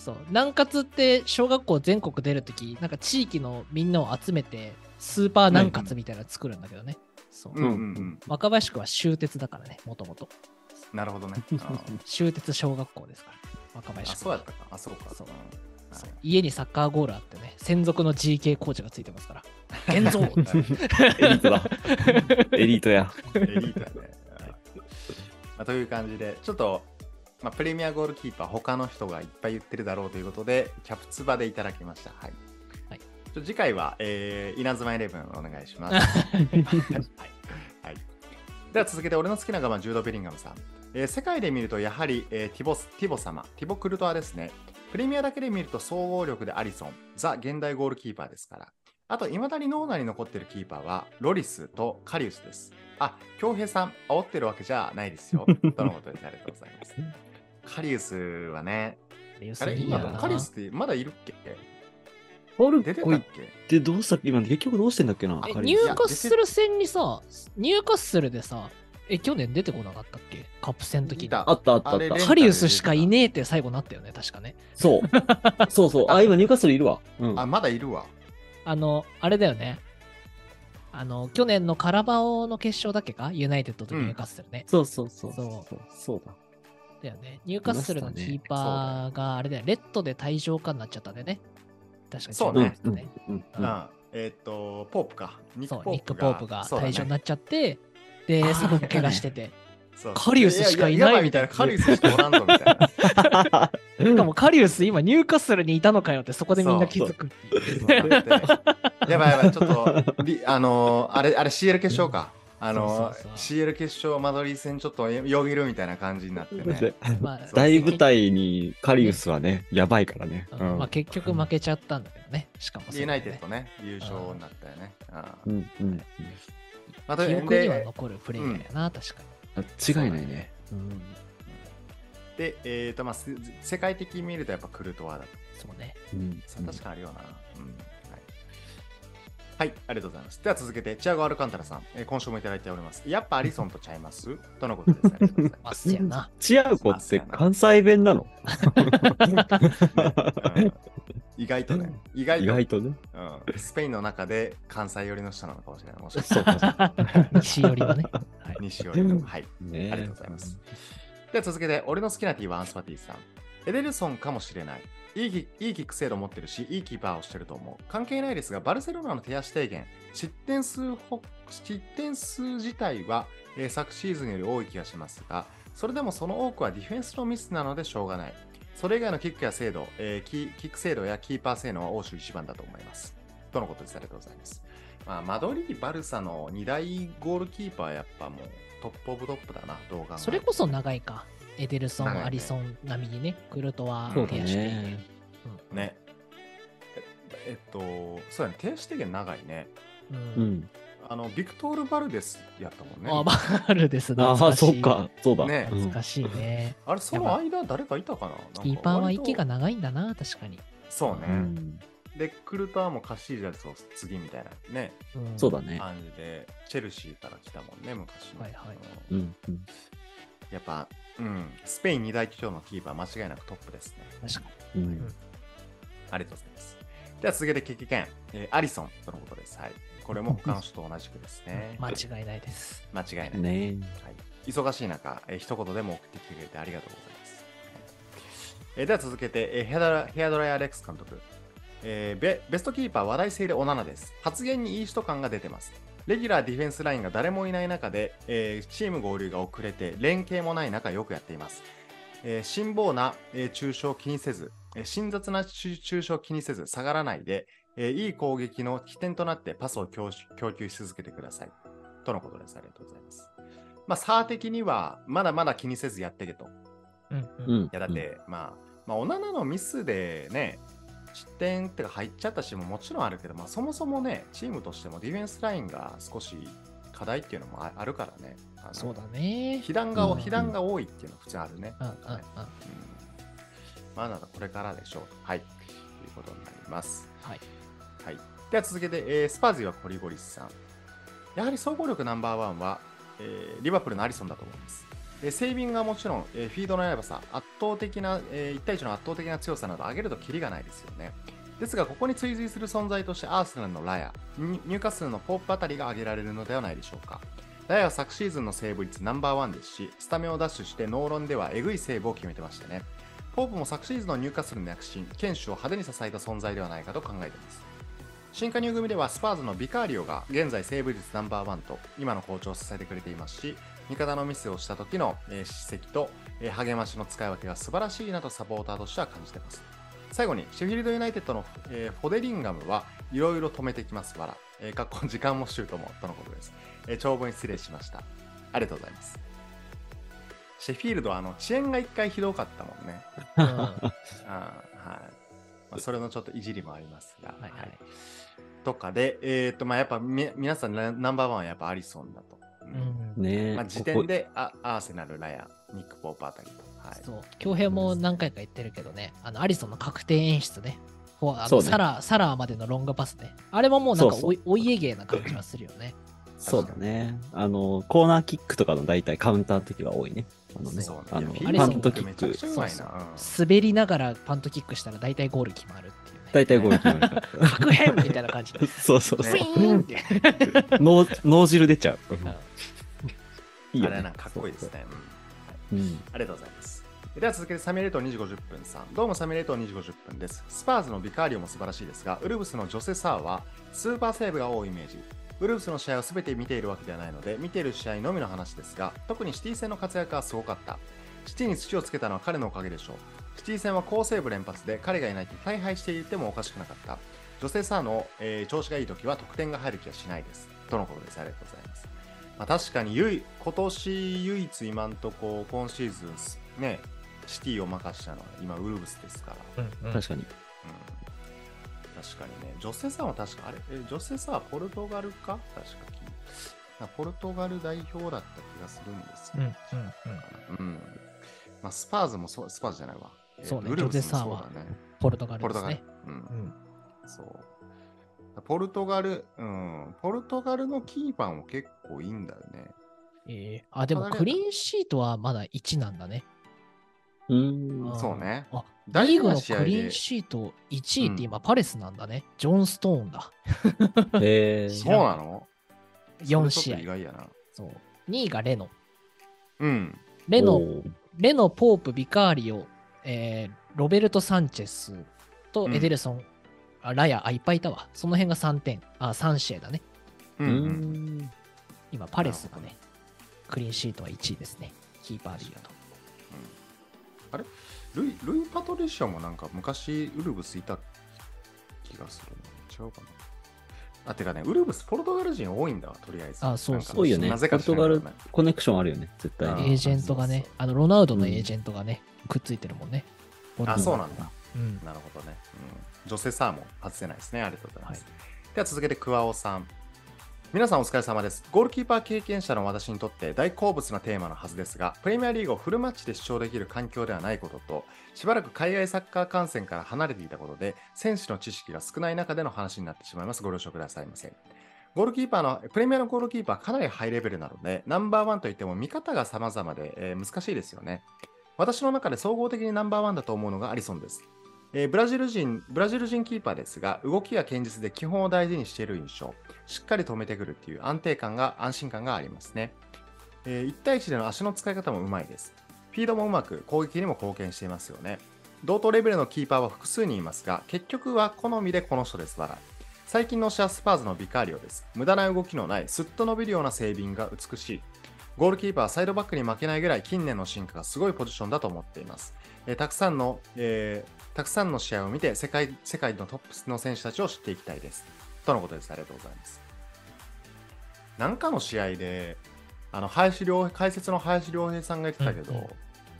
[0.06, 0.18] そう。
[0.28, 6.96] 南葛って小学校全国出るとき、なんか地域のみんなを集めて、スーパー南葛みたいなの作るんだけどね。
[7.32, 7.54] そう。
[7.56, 8.20] うんうんうん。
[8.28, 10.30] 若林くんは終鉄だからね、もともと。
[10.94, 11.41] なるほどね。
[12.06, 13.38] 終鉄小学校ですから。
[13.74, 14.68] 若あ、林くんはそうやったか。
[14.70, 15.10] あ、そうか。
[15.10, 15.28] そう
[15.91, 19.44] そう家にサッカーゴールあってね、専属の GK コーチがついてますから。
[19.88, 21.63] 現 像エリートだ。
[22.52, 23.12] エリートや。
[23.34, 24.12] エリートやね。
[25.58, 26.84] まあ、という感じで、ちょっと、
[27.43, 32.12] まあ、プレミアゴールキーパー、他の人がいっぱい言ってるだろうということで、キャプツバでいただきました。
[32.12, 32.34] はい。
[32.89, 33.02] はい
[33.41, 35.95] 次回は、えー、稲妻イレブンお願いします。
[36.00, 36.45] はい。
[37.82, 37.95] はい、
[38.71, 40.56] では続けて、俺の好きな我慢、ジュード・ベリンガムさん。
[40.93, 44.52] えー世界で見ると、やはり、えーティボスティボ様、ティボ・クルトワですね。
[44.91, 48.71] プレミアだけで見ると総合力でアリソン、ザ・現代ゴールキーパーですから。
[49.08, 52.74] あと、いまだに脳内に残ってるキーパーは、ロリスとカリウスです。
[52.98, 55.46] あ、恭平さん、煽ってるわけじゃないですよ。
[55.78, 56.96] とのことでありがとうございます。
[57.76, 58.98] カリウスはね、
[59.62, 61.36] あれ、今、カリウスってまだいるっけ？
[62.58, 63.22] ポルコ行っ出てたっ
[63.68, 63.80] け？
[63.80, 64.30] てどうしたっけ？
[64.30, 65.39] 今結局どうしてんだっけな？
[65.48, 67.22] えカリウスニューカッスル戦にさ、
[67.58, 68.70] ニューカッスルでさ、
[69.08, 70.46] え、去年出てこなかったっけ？
[70.62, 71.26] カップ戦の時に。
[71.28, 72.15] いたあったあったあった。
[72.26, 74.56] カリウスしかいねえって最後なったよね、確かね。
[74.74, 75.70] そう。
[75.70, 76.06] そうそう。
[76.10, 77.02] あ、今ニューカッスルいるわ。
[77.20, 77.39] うん。
[77.39, 78.08] あ、まだいるわ。
[78.65, 79.80] あの、あれだよね。
[80.91, 83.32] あの、去年のカラバオの決勝だっけか？
[83.32, 84.63] ユナイテッドとニューカッスルね。
[84.67, 85.34] そうそうそう。
[85.34, 86.34] そうそうそうだ。
[87.04, 87.39] だよね。
[87.45, 91.39] ニューカッスルのキーパーがあれだよ、レッドで退場化になっちゃったんだよね。
[92.10, 93.08] 確かにそうね中学ね。
[93.28, 93.36] うん。
[93.36, 93.43] うん。
[94.13, 95.39] えーっと、ポープか。
[95.58, 97.78] ニッそう、ク・ポニック・ープが退場になっちゃって、
[98.28, 99.51] で、あーサブも怪我してて。
[100.13, 101.47] カリウスしかいないみたいな。
[101.47, 103.71] カリウスしかおらんぞみたいな。
[103.99, 107.29] しかもカリウス今ニューカッスルにいたのかよってそこでみんな気づく
[107.88, 112.31] やばいやばい、ちょっと、り あのーあれ、あれ CL 決勝か。
[112.60, 116.93] あのー CL 決勝、マドリー戦ちょっとよぎるみたいな感じになってね。
[117.21, 120.47] まあ大舞台にカリウスはね、やばいからね。
[120.51, 122.47] うんまあ、結局負けちゃったんだけどね。
[122.60, 124.93] しかもユナイテッドね、優勝になったよね。
[125.45, 126.01] うんうんうん
[127.08, 129.27] まあと記憶にはで残るプレーヤーやな、確かに。
[129.58, 129.63] うん。
[130.06, 130.52] 違いないね。
[130.72, 131.02] うん
[132.38, 135.30] で、えーとまあ、せ世界的に見るとやっぱクルトワだと。
[135.58, 135.94] そうね。
[136.13, 137.22] うんそう確かにあるよな。
[137.58, 137.76] うん
[139.58, 140.44] はいはい、ありがとうございます。
[140.44, 143.04] では続けて、チアゴ・アルカンタラさん、えー今週もいただいております。
[143.08, 144.36] やっぱアリソンとちゃいます？
[144.60, 145.08] とのことです。
[145.08, 145.94] ありがとうございま ます。
[145.94, 146.30] やな。
[146.39, 148.28] チアゴって関西弁なの？
[150.56, 150.74] う ん
[151.38, 152.94] 意外とね、意外と意外とね。
[153.13, 156.02] うん、スペインの中で関西寄りの人なのかもしれない。
[156.02, 156.94] もしかしそうか。
[157.34, 158.04] 西寄りはね。
[158.39, 158.58] はい。
[158.62, 159.22] 西寄りの。
[159.22, 159.46] はい。
[159.60, 160.58] ねありがとうございます。
[161.34, 163.18] では続けて、俺の好きなティーはアンスパティさん。
[163.68, 164.82] エデルソンかもしれない。
[165.15, 167.84] いいキいいキック精度を持ってるし、いいキーパーをしてると思う。
[167.88, 170.82] 関係ないですが、バルセロナの手足低減、失点数
[171.49, 173.25] 失点数自体は、
[173.58, 178.34] えー昨シーズンより多い気がしますが、それでもその多くはディフェンスのミスなのでしょうがない。
[178.75, 183.15] それ以外のキックや精度、えーキキック精度やキーパー性能は欧州一番だと思います。
[183.51, 183.95] とのことです。
[183.95, 184.62] ありがとうございます。
[185.06, 188.39] まあ、マドリー、バルサの2大ゴールキーパーはやっぱもう
[188.82, 191.25] トップオブトップだな、動画それこそ長いか。
[191.58, 195.06] エデルソン、アリソン並みにね、クルトワ手足低減ね。
[195.72, 195.96] ね。
[196.96, 197.80] ええっと、
[198.30, 199.68] そうやね、停止的に長いね。
[200.12, 200.15] う。
[200.15, 200.70] うんん。
[201.08, 203.12] あの、ビクトール・バルデスやったもんね。
[203.12, 205.10] あ、バルですああ、そっか。
[205.22, 205.46] そうだ。
[205.46, 206.76] ねうん懐かしいね。
[206.86, 208.63] あれ、その間、誰かいたかな？
[208.63, 210.58] キーパーは息が割長いんだな、確かに。
[210.58, 211.26] とそうね。
[211.28, 211.80] うん
[212.18, 215.78] で、クルトワもカシージャスを次みたいなね、うんそうだね。
[215.78, 218.41] 感じで、チェルシーから来たもんね、昔の。
[218.41, 218.78] はいはい
[219.12, 219.65] うんうんうん
[220.51, 220.88] やっぱ、
[221.19, 224.03] うん、スペイン2大巨頭のキーパー、間違いなくトップですね。
[224.21, 225.15] 確かうん
[226.12, 226.77] ありがとうございます。
[227.21, 229.58] では続けて、経験、えーアリソンとのことです。
[229.58, 229.71] はい。
[230.03, 231.53] これも他の人と同じくですに。
[231.53, 231.77] ね。
[231.81, 232.88] 間違いないです。
[232.93, 233.39] 間違いない。
[233.39, 233.49] ね
[234.03, 237.45] はい、忙しい中、えー一言でも送ってきてくれてありがとうございます。
[238.77, 241.19] えーでは続けて、えーヘアドラヘアドライアレックス監督、
[241.84, 242.41] えーベ。
[242.49, 244.13] ベストキーパー話題性でオナナです。
[244.21, 245.71] 発言にいい人感が出てます。
[246.08, 251.63] レギュラーディフェンスラインが誰もいない中で、えーチーム合流が遅れて、連携もない中よくやっています。
[252.24, 261.52] えー辛抱な、えー抽象を気にせず、えー辛雑な抽抽象を気にせず下がらないで、えーいい攻撃の起点となってパスを供供給し続けてください。
[262.04, 262.56] とのことです。
[262.56, 263.30] ありがとうございます。
[263.88, 266.48] まあ、差的には、まだまだ気にせずやってけと。
[267.12, 267.62] うんううん。
[267.63, 267.65] ん。
[267.65, 270.60] いや、だって、まあ、まあ、オナナのミスでね、
[271.15, 276.36] 失点ってか入っちゃったチームももちろんあるけど、まあ、そもそもね、チームとしてもディフェンスラインが少し
[276.91, 278.36] 課題っていうのもああるからね。
[278.73, 279.62] そうだね。
[279.63, 281.73] 被弾が、うん被弾が多いっていうのは普通あるね。
[281.80, 282.13] うんうんうん。
[282.15, 282.21] うん
[283.95, 285.04] まあ、なんかこれからでしょう。
[285.23, 285.39] はい。
[285.39, 287.08] ということになります。
[287.21, 287.39] はい。
[288.04, 288.17] はい。
[288.51, 290.49] では続けて、えースパーズはコリゴリスさん。
[291.36, 292.80] やはり総合力ナンバーワンは、
[293.19, 294.86] えーリバプールのアリソンだと思います。
[295.23, 301.12] えーセービングはもちろん、えフィードのやばさ、圧倒的な、え1対1の圧倒的な強さなど上げるとキリがないですよね。
[301.60, 307.21] ですが、ここに追随する存在としてアーセナルのラヤ、ニニューカッスルのポープあたりが挙げられるのではないでしょうか。
[307.67, 312.82] ラヤは昨シーズンのセーブ率ナンバーワンですし、スタメンをダッシュしてノーロンではエグいセーブを決めてましたね。
[313.36, 317.75] ポープも昨シーズンのニューカッスルの躍進、堅守を派手に支えた存在ではないかと考えています。
[318.36, 323.56] 新加入組ではスパーズのビカーリオが現在セーブ率ナンバーワンと今の好調を支えてくれていますし
[323.89, 326.10] 味方のミスをした時の、えー叱責と、
[326.41, 329.62] えー励ましの使い分けが素晴らしいなとサポーターとしては感じています。
[330.12, 334.17] 最後にシェフィールドユナイテッドの、えーフォデリンガムはいろいろ止めてきます。
[334.19, 336.54] わら、えー、かっこ時間もシュートもとのことです、
[336.88, 338.00] えー長文失礼しました。
[338.52, 339.19] ありがとうございます。
[340.58, 343.02] シェフィールドはあの遅延が一回ひどかったもんね。
[343.38, 343.43] うん。
[343.45, 343.91] あーはい、
[345.71, 347.78] まあ、それのちょっといじりもありますが、はいはい。
[348.63, 352.39] とかで、えっ、と、まあ、やっぱみ皆さんナナンバーワンはやっぱアリソンだと。
[352.73, 353.25] ううんん。
[353.25, 356.54] ねまあ、時点であアーセナル、ラヤ、ニック・ポープあたりと。
[356.88, 357.21] はい、そう。
[357.39, 360.78] 恭平も何回か言ってるけどね、あの、アリソンの確定演出ね。
[361.19, 363.34] こうあそうねのサラサラーまでのロングパスね。
[363.51, 365.95] あれももうなんかそうそうおいお家芸な感じはするよね。
[366.38, 367.17] そうだね。
[367.34, 370.25] あの、コーナーキックとかの大体カウンターの時は多いね。
[370.56, 371.04] あのねそうね。
[371.13, 372.75] あの、パントキめちゃくックちゃうまいな。
[372.75, 375.93] そううん滑りながらパントキックしたら大体ゴール決まる。
[376.36, 377.50] 大体ゴール決まるから。
[377.50, 378.67] 確変みたいな感じで。
[378.67, 379.38] そうそうそうフ。
[379.38, 380.04] ィーンって。
[380.84, 382.00] 脳脳汁出ちゃう。
[382.12, 382.36] うん
[383.74, 384.86] いいよねあれなんかかっこいいですね。
[386.13, 386.84] ありがとうございます。
[387.19, 388.93] では続けてサミュエレート2時50分さん。
[388.93, 390.43] どうもサミュエレート2時50分です。
[390.48, 393.43] スパーズのビカーリオも素晴らしいですが、ウルブスのジョセ・サーは
[393.74, 394.98] スーパーセーブが多いイメージ。
[395.41, 400.80] ウルブスの試合を全て見ているわけではないので、見ている試合のみの話ですが、特にシティ戦の活躍はすごかった。
[401.26, 403.24] シティに土をつけたのは彼のおかげでしょう。
[403.38, 406.98] シティ戦は高セーブ連発で彼がいないと大敗していてもおかしくなかった。
[407.41, 410.48] ジョセ・サーの、えー調子がいい時は得点が入る気はしないです。
[410.69, 411.19] とのことです。
[411.19, 411.88] ありがとうございます。
[412.38, 416.80] まあ、確かにゆい今年唯一今んとこ今シーズンすね
[417.28, 420.21] シティを任したのは今ウルブスですから、うんうん確かに。
[420.21, 420.24] う
[422.00, 423.58] ん、確かにね女性サーは確かあれ？
[423.71, 425.39] え女性サーはポルトガルか？
[425.56, 425.67] 確
[426.80, 429.80] かポルトガル代表だった気がするんですうんよ、うん
[430.60, 430.80] うんうん
[431.63, 434.50] まあ、スパーズもそうスパーズじゃないわ、えーそうねウルブスも女性サーは
[435.00, 436.54] ポルトガルポルトガルですね。、うんうん
[437.08, 438.41] そう。
[438.43, 442.65] ポルトガル、うん、ポルトガルのキーパーも結構いいんだよね。
[443.28, 446.24] えーあ、でもクリーンシートはまだ1なんだね。
[447.30, 447.91] うーん。
[447.91, 448.48] あそうね。
[448.52, 452.24] あ大リーグのクリーンシート1位って今パレスなんだね。
[452.38, 453.32] ジョン・ストーンだ。
[454.21, 454.69] へえ。
[454.74, 455.48] そうなの
[456.21, 456.82] ？4試合。
[456.82, 457.28] 外やな。
[457.52, 457.71] そう。
[458.10, 458.69] 2位がレノ。
[459.60, 460.00] うん。
[460.28, 460.62] レノ、
[461.17, 462.67] レノ、ポープ、ビカーリオ、
[463.06, 464.94] えーロベルト・サンチェス
[465.52, 466.22] とうんエデルソン、
[466.82, 467.88] あラヤ、あ、いっぱいいたわ。
[467.94, 468.82] その辺が3点。
[469.00, 469.82] あ、3試合だね。
[470.39, 470.44] う。
[470.44, 471.32] うんうん、ん。
[471.91, 472.76] 今、パレスがね、
[473.50, 474.72] クリーンシートは1位ですね。
[475.04, 475.70] キーパーで言うと。
[477.34, 477.44] あれ？
[477.96, 480.78] ルイルイ・パトリシアもなんか昔ウルブスいた
[481.84, 482.32] 気がする
[482.80, 482.86] な。
[482.86, 483.08] 違うかな。
[484.12, 486.46] あ、てかね、ウルブス、ポルトガル人多いんだわ、とりあえず。
[486.46, 487.30] あそうそういよね。
[487.30, 489.50] なぜかポルトガルコネクションあるよね、絶対。
[489.50, 493.03] エージェントがねあの、ロナウドのエージェントがね、くっついてるもんね。
[493.65, 494.29] あ、そうなんだ。
[494.55, 494.79] うん。
[494.83, 495.35] なるほどね。
[496.05, 497.41] うん、女性サーも外せないですね。
[497.41, 498.05] ありがとうございます。
[498.53, 499.67] では続けて、クワオさん。
[500.53, 501.43] 皆さんお疲れ様です。
[501.51, 507.83] ゴールキーパー経験者の私にとって大好物なテーマのはずですが、プレミアリーグをフルマッチで視聴できる環境ではないことと、
[508.13, 513.43] しばらく海外サッカー観戦から離れていたことで、選手の知識が少ない中での話になってしまいます。
[513.43, 514.31] ご了承くださいませ。
[514.95, 521.03] ゴールキーパーの、プレミアのゴールキーパーはかなりハイレベルなので、ナンバーワンといっても見方が様々で、えー難しいですよね。
[521.58, 524.24] 私の中で総合的にナンバーワンだと思うのがアリソンです。
[524.74, 529.34] えーブラジル人ブラジル人キーパーですが、動きが堅実で基本を大事にしている印象、
[529.68, 532.74] しっかり止めてくるっていう安定感が、安心感がありますね。
[533.46, 535.54] え1対1での足の使い方もうまいです。
[535.91, 538.20] フィードもうまく攻撃にも貢献していますよね。
[538.65, 542.58] 同等レベルのキーパーは複数人いますが、結局は好みでこの人です、わら。
[543.06, 544.86] 最近の推しはスパーズのビカーリオです。
[544.96, 547.82] 無駄な動きのない、すっと伸びるようなセービングが美しい。
[548.38, 552.34] ゴールキーパーはサイドバックに負けないぐらい近年の進化がすごいポジションだと思っています。
[552.67, 558.04] えーたくさんの、えーたくさんの試合を見て世界世界のトップの選手たちを知っていきたいです。
[558.45, 558.91] とのことです。
[558.91, 559.62] ありがとうございます。
[561.17, 562.36] なんかの試合で、
[562.91, 565.67] あの林良解説の林良平さんが言ってたけど、うんうん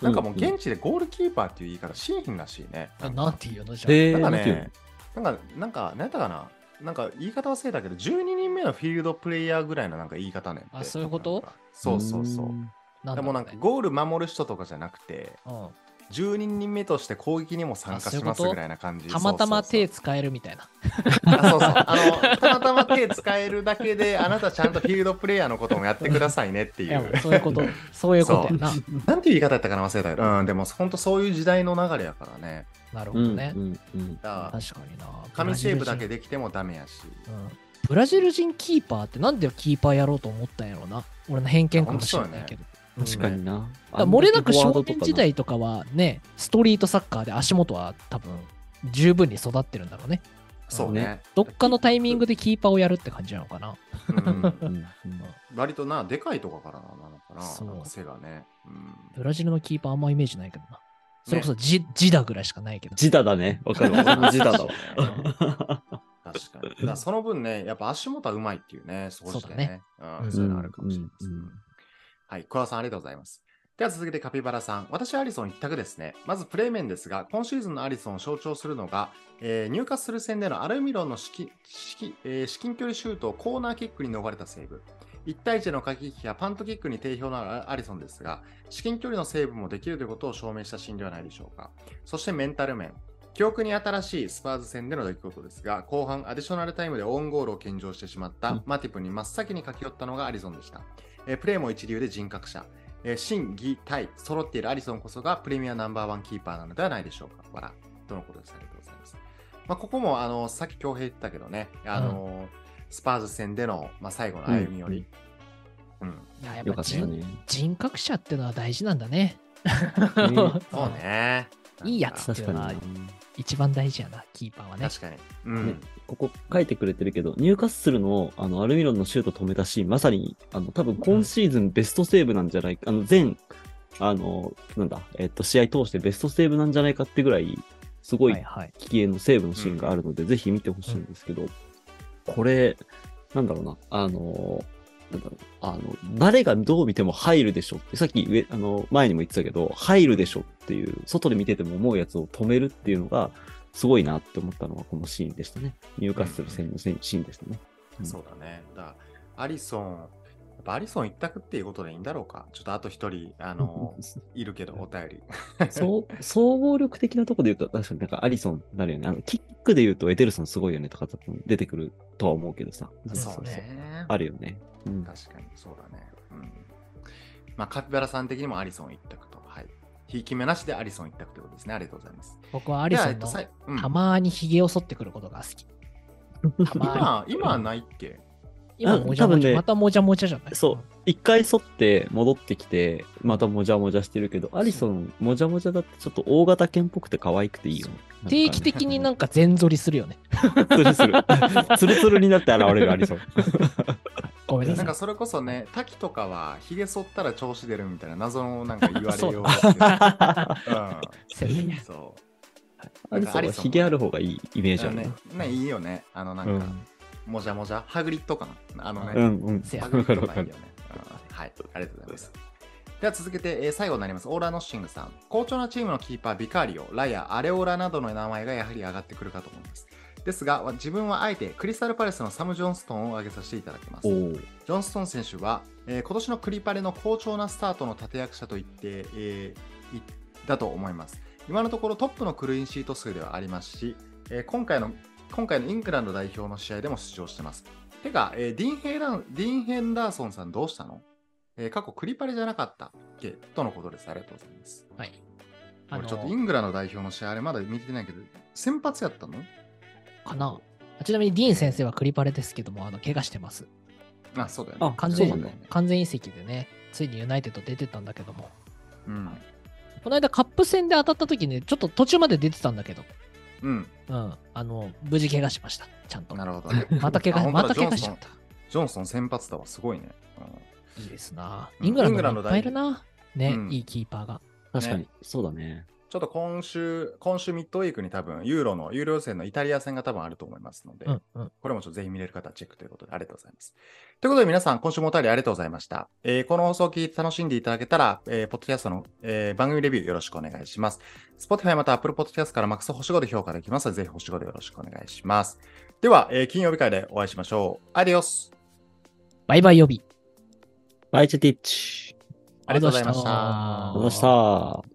[0.02, 2.90] なんかもう現地でゴールキーパーっていう言い方しんひんらしいね。
[3.00, 3.76] あなんかなんていうの？
[3.76, 4.20] じゃあ。
[4.20, 4.72] なんかね、
[5.16, 6.50] なんか、なんか、なんやったかな？
[6.82, 10.70] なんか言い方忘れたけど、12人目のフィールドプレイヤーぐらいのなんか言い方ねんて。
[10.74, 11.44] あそういうこと？
[11.74, 13.16] そうそうそう。
[13.16, 15.68] でもなんかゴール守る人とかじゃなくて、うん
[16.12, 19.08] 12人目として攻撃にも参加しますぐらいな感じ。
[19.08, 20.70] たまたま手使えるみたいな。
[21.26, 21.70] あそうそう。
[21.76, 21.96] あ
[22.32, 26.96] の、たまたま手使えるだけで、あなたちゃんとフィールドプレイヤーのこともやってくださいねってい。
[26.96, 27.62] うそういうこと、
[27.92, 28.72] そういうことやな。
[29.06, 32.66] なんていう言い方やったかな忘れたけど、うん、でも本当そういう時代の流れやからね。
[32.96, 33.54] なるほどね。
[33.56, 35.08] うんうん確かにな。
[35.34, 36.16] 神セーブだけで。
[36.16, 37.02] できてもダメやし。
[37.28, 41.04] うんブラジル人キーパーってなんでキーパーやろうと思ったんやろうな。
[41.30, 42.64] 俺の偏見かもしれないけど。
[42.98, 43.70] 確かにな。
[43.92, 48.32] 漏れなく少年時代とかはね、ストリートサッカーで足元は多分
[48.92, 50.22] 十分に育ってるんだろうね。
[50.70, 51.22] そうね。
[51.36, 53.76] どっかのタイミングでキーパーをやるって感じなのかな。
[55.56, 58.46] 割とな、でかいとかからなのかな、背がね。
[58.66, 60.80] うんブラジルのキーパーあんまイメージないけどな。
[61.26, 62.96] それこそジ,、ジダぐらいしかないけど。
[62.96, 63.62] ジダだね。
[63.66, 63.94] わかる。
[63.94, 64.70] 俺もジダだわ。
[66.24, 66.88] 確かに。
[66.88, 69.82] だその分ね、やっぱ足元はうまいっていうね、そこしてね。
[70.00, 71.28] うんうん、そういうのあるかもしれないです。
[71.28, 71.52] うんうんうん
[72.28, 73.42] はい、小川さんありがとうございます。
[73.78, 74.88] では続けてカピバラさん。
[74.90, 76.16] 私はアリソン一択ですね。
[76.26, 79.10] まずプレー面ですが、今シーズンのアリソンを象徴するのが、
[79.42, 81.52] えー入荷する戦でのアルミロンの至近
[82.24, 84.82] えー至近距離シュートをコーナーキックに逃れたセーブ。
[85.26, 91.72] 1対1での駆け引きやパントキックに定評のあるアリソンですが、至近距離のセーブもできるということを証明したシーンではないでしょうか。
[92.06, 92.94] そしてメンタル面。
[93.34, 100.82] 記憶に新しいスパーズ戦での出来事ですが、後半アディショナルタイムでオウンゴールを献上してしまったうんマティプに真っ先に駆け寄ったのがアリソンでした。
[101.28, 102.66] えープレーも一流で人格者。
[103.04, 107.44] えー、心、技、体、揃っているアリソンこそがプレミアナンバーワンキーパーなのではないでしょうか。
[107.54, 107.72] わら。
[108.08, 108.54] とのことです。
[108.56, 109.18] ありがとうございます。
[109.68, 112.48] まあ、ここも、あの、さっき恭平言ったけどね、あの、
[112.96, 115.06] スパーズ戦での、まあ、最後の歩み寄り。
[116.02, 116.10] うん。
[116.42, 117.24] いややっよぱ人かったね。
[117.46, 119.38] 人格者ってのは大事なんだね。
[120.72, 121.48] そうね。
[121.84, 124.88] いいやつっていうのは確かに一番大事やな、キーパーはね。
[124.88, 125.18] 確かに。
[125.46, 125.68] うん。
[125.68, 125.76] ね
[126.08, 133.38] ここ書いてくれてるけど、ニューカッスルのあのアルミロンのシュート止めたシーン、まさに、あの、多分今シーズンベストセーブなんじゃないか、あの、全、
[134.00, 137.58] あの、なんだ、えっと、試合通してベストセーブなんじゃないかってぐらい、
[138.04, 138.74] すごいはいはい。
[138.78, 141.48] 危険のセーブのシーンがあるので、ぜひ見てほしいんですけど、
[142.26, 142.78] これ、
[143.34, 144.64] なんだろうな、あの、
[145.12, 153.32] なんだろう、あの、誰がどう見ても入るでしょって、さっき上、あの、前にも言ってたけど、入るでしょっていう、外で見てても思うやつを止めるっていうのが、
[153.74, 155.76] すごいなって思ったのはこのシーンでしたね。
[155.98, 157.60] 入荷する戦のシーンでしたね。
[158.00, 158.64] うんそうだね。
[158.76, 158.96] だ
[159.38, 160.08] アリソン、
[160.66, 162.48] やっぱアリソン一択っていうことでいいんだろうか？
[162.54, 163.96] ちょっとあと一人、あの、
[164.34, 165.24] いるけど、お便り。
[165.70, 169.08] そう、総合力的なところで言うと、確かになんかアリソンになるよね。
[169.08, 172.90] あの、キックで言うとエデルソンすごいよねとか多分出てくるとは思うけどさ。
[173.14, 174.06] そうね。
[174.08, 174.58] あるよね。
[174.88, 175.04] うん。
[175.04, 176.04] 確かにそうだね。
[176.32, 176.52] うん。
[177.58, 179.40] まあ、カピバラさん的にもアリソン一択と。
[179.46, 179.68] はい。
[180.08, 181.76] ひいき目なしでアリソン一択ということですね。
[181.76, 182.40] ありがとうございます。
[182.52, 185.66] 僕はアリソンのっとうんたまーにヒゲを剃ってくることが好き。
[186.72, 188.10] たま今、今はないっけ？
[188.10, 188.25] に。
[188.78, 190.56] 今、もじゃもじゃ、多分ねまたもじゃもじゃじゃない？
[190.56, 190.78] そう。
[191.06, 197.94] 一回剃って戻ってきて、またもじゃもじゃしてるけど、アリソン、もじゃもじゃだってちょっと大型犬っぽくて可愛くていいよね。
[198.28, 200.18] 定期的になんか全剃りするよね。
[200.72, 201.14] ツルツル。
[201.78, 203.20] ツルツルになって現れるアリソン。
[204.48, 204.96] ごめんなさいなんか。
[204.96, 209.46] それこそね、滝とかはひげ剃ったら調子出るみたいな謎のなんか言われようそううん。
[211.86, 212.20] そう。
[213.12, 215.46] アリソンはヒゲある方がいいイメージあるねね。
[215.48, 216.04] ね、いいよね。
[216.14, 216.86] あのなんか、うん
[217.26, 218.48] もじゃもじゃ、ハグリッドか？
[218.76, 218.88] な。
[218.88, 219.62] あのね、うんうん。
[219.62, 220.62] ハグリッドわかいいよね。
[220.94, 220.98] う
[221.34, 222.32] んはい、ありがとうございます。
[223.02, 224.28] では続けて、えー最後になります。
[224.30, 225.12] オーラ・ノッシングさん。
[225.28, 229.88] 好調なチームのキーパー、ビカーリオ、ラヤ、アレオラなどの名前がやはり上がってくるかと思います。
[230.24, 234.08] ですが、自分はあえてクリスタルパレスのサム・ジョンストンを挙げさせていただきます。
[234.08, 240.02] ジョンストン選手は、えー今年のクリパレの好調なスタートの立役者と言って、えーい
[240.48, 241.22] だと思います。
[241.50, 243.96] 今のところトップのクリーンシート数ではありますし、
[244.32, 244.92] えー今回の
[245.32, 247.64] 今回のイングランド代表の試合でも出場してます。
[248.04, 251.02] てか、えーディーンヘイランディーン・ヘンダーソンさんどうしたの、
[251.58, 253.32] えー過去クリパレじゃなかったっけ？
[253.32, 254.10] とのことです。
[254.10, 254.86] ありがとうございます。
[254.98, 255.12] はい。
[255.90, 258.22] あの俺ちょっとイングランド代表の試合あれまだ見てないけど、
[258.54, 259.34] 先発やったの？
[260.26, 260.58] かな
[261.04, 263.68] ちなみにディーン先生はクリパレですけども、あの、怪我してます。
[264.38, 264.88] あ、そうだよね。
[264.88, 268.50] あ完全にそうなんだ完全移籍でね、ついにユナイテッド出てたんだけども、
[269.08, 269.30] うん。
[270.04, 273.04] この間カップ戦で当たった時に、ちょっと途中まで出てたんだけど、
[273.66, 273.88] うん。
[274.08, 275.88] うん、あの、無事怪我しました。
[276.08, 276.36] ちゃんと。
[276.36, 276.86] なるほどね。
[277.02, 278.30] また怪我、また怪我しちゃった。
[278.70, 280.10] ジョンソン先発だわ、すごいね。
[280.40, 280.42] う
[281.02, 281.70] んいいですな。
[281.82, 283.04] うんイングランドいっぱいいるな。
[283.36, 284.40] ね、うんいいキーパーが。
[284.72, 285.08] 確かに。
[285.22, 285.86] そうだね。
[286.16, 291.52] ちょっと今週、今週ミッドウィークに多分、ユーロの、ユーロ予選のイタリア戦が多分あると思いますので、うんうん。
[291.62, 293.76] これもちょっとぜひ見れる方はチェックということで、ありがとうございます。
[294.22, 296.08] ということで皆さん、今週もお便りありがとうございました。
[296.24, 301.02] えーこの放送を聞いて楽しんでいただけたら、えーポッドキャストの、えー番組レビューよろしくお願いします。
[301.38, 305.60] Spotify また Apple Podcast からマックス星5で評価できますので、ぜひ星5でよろしくお願いします。
[306.00, 307.90] では、えー金曜日会でお会いしましょう。
[307.92, 308.54] アディオス
[309.48, 310.00] バイバイ予備。
[311.12, 312.16] バイチェティッチ。
[312.68, 313.30] ありがとうございました。
[313.30, 314.95] あありがとうございました。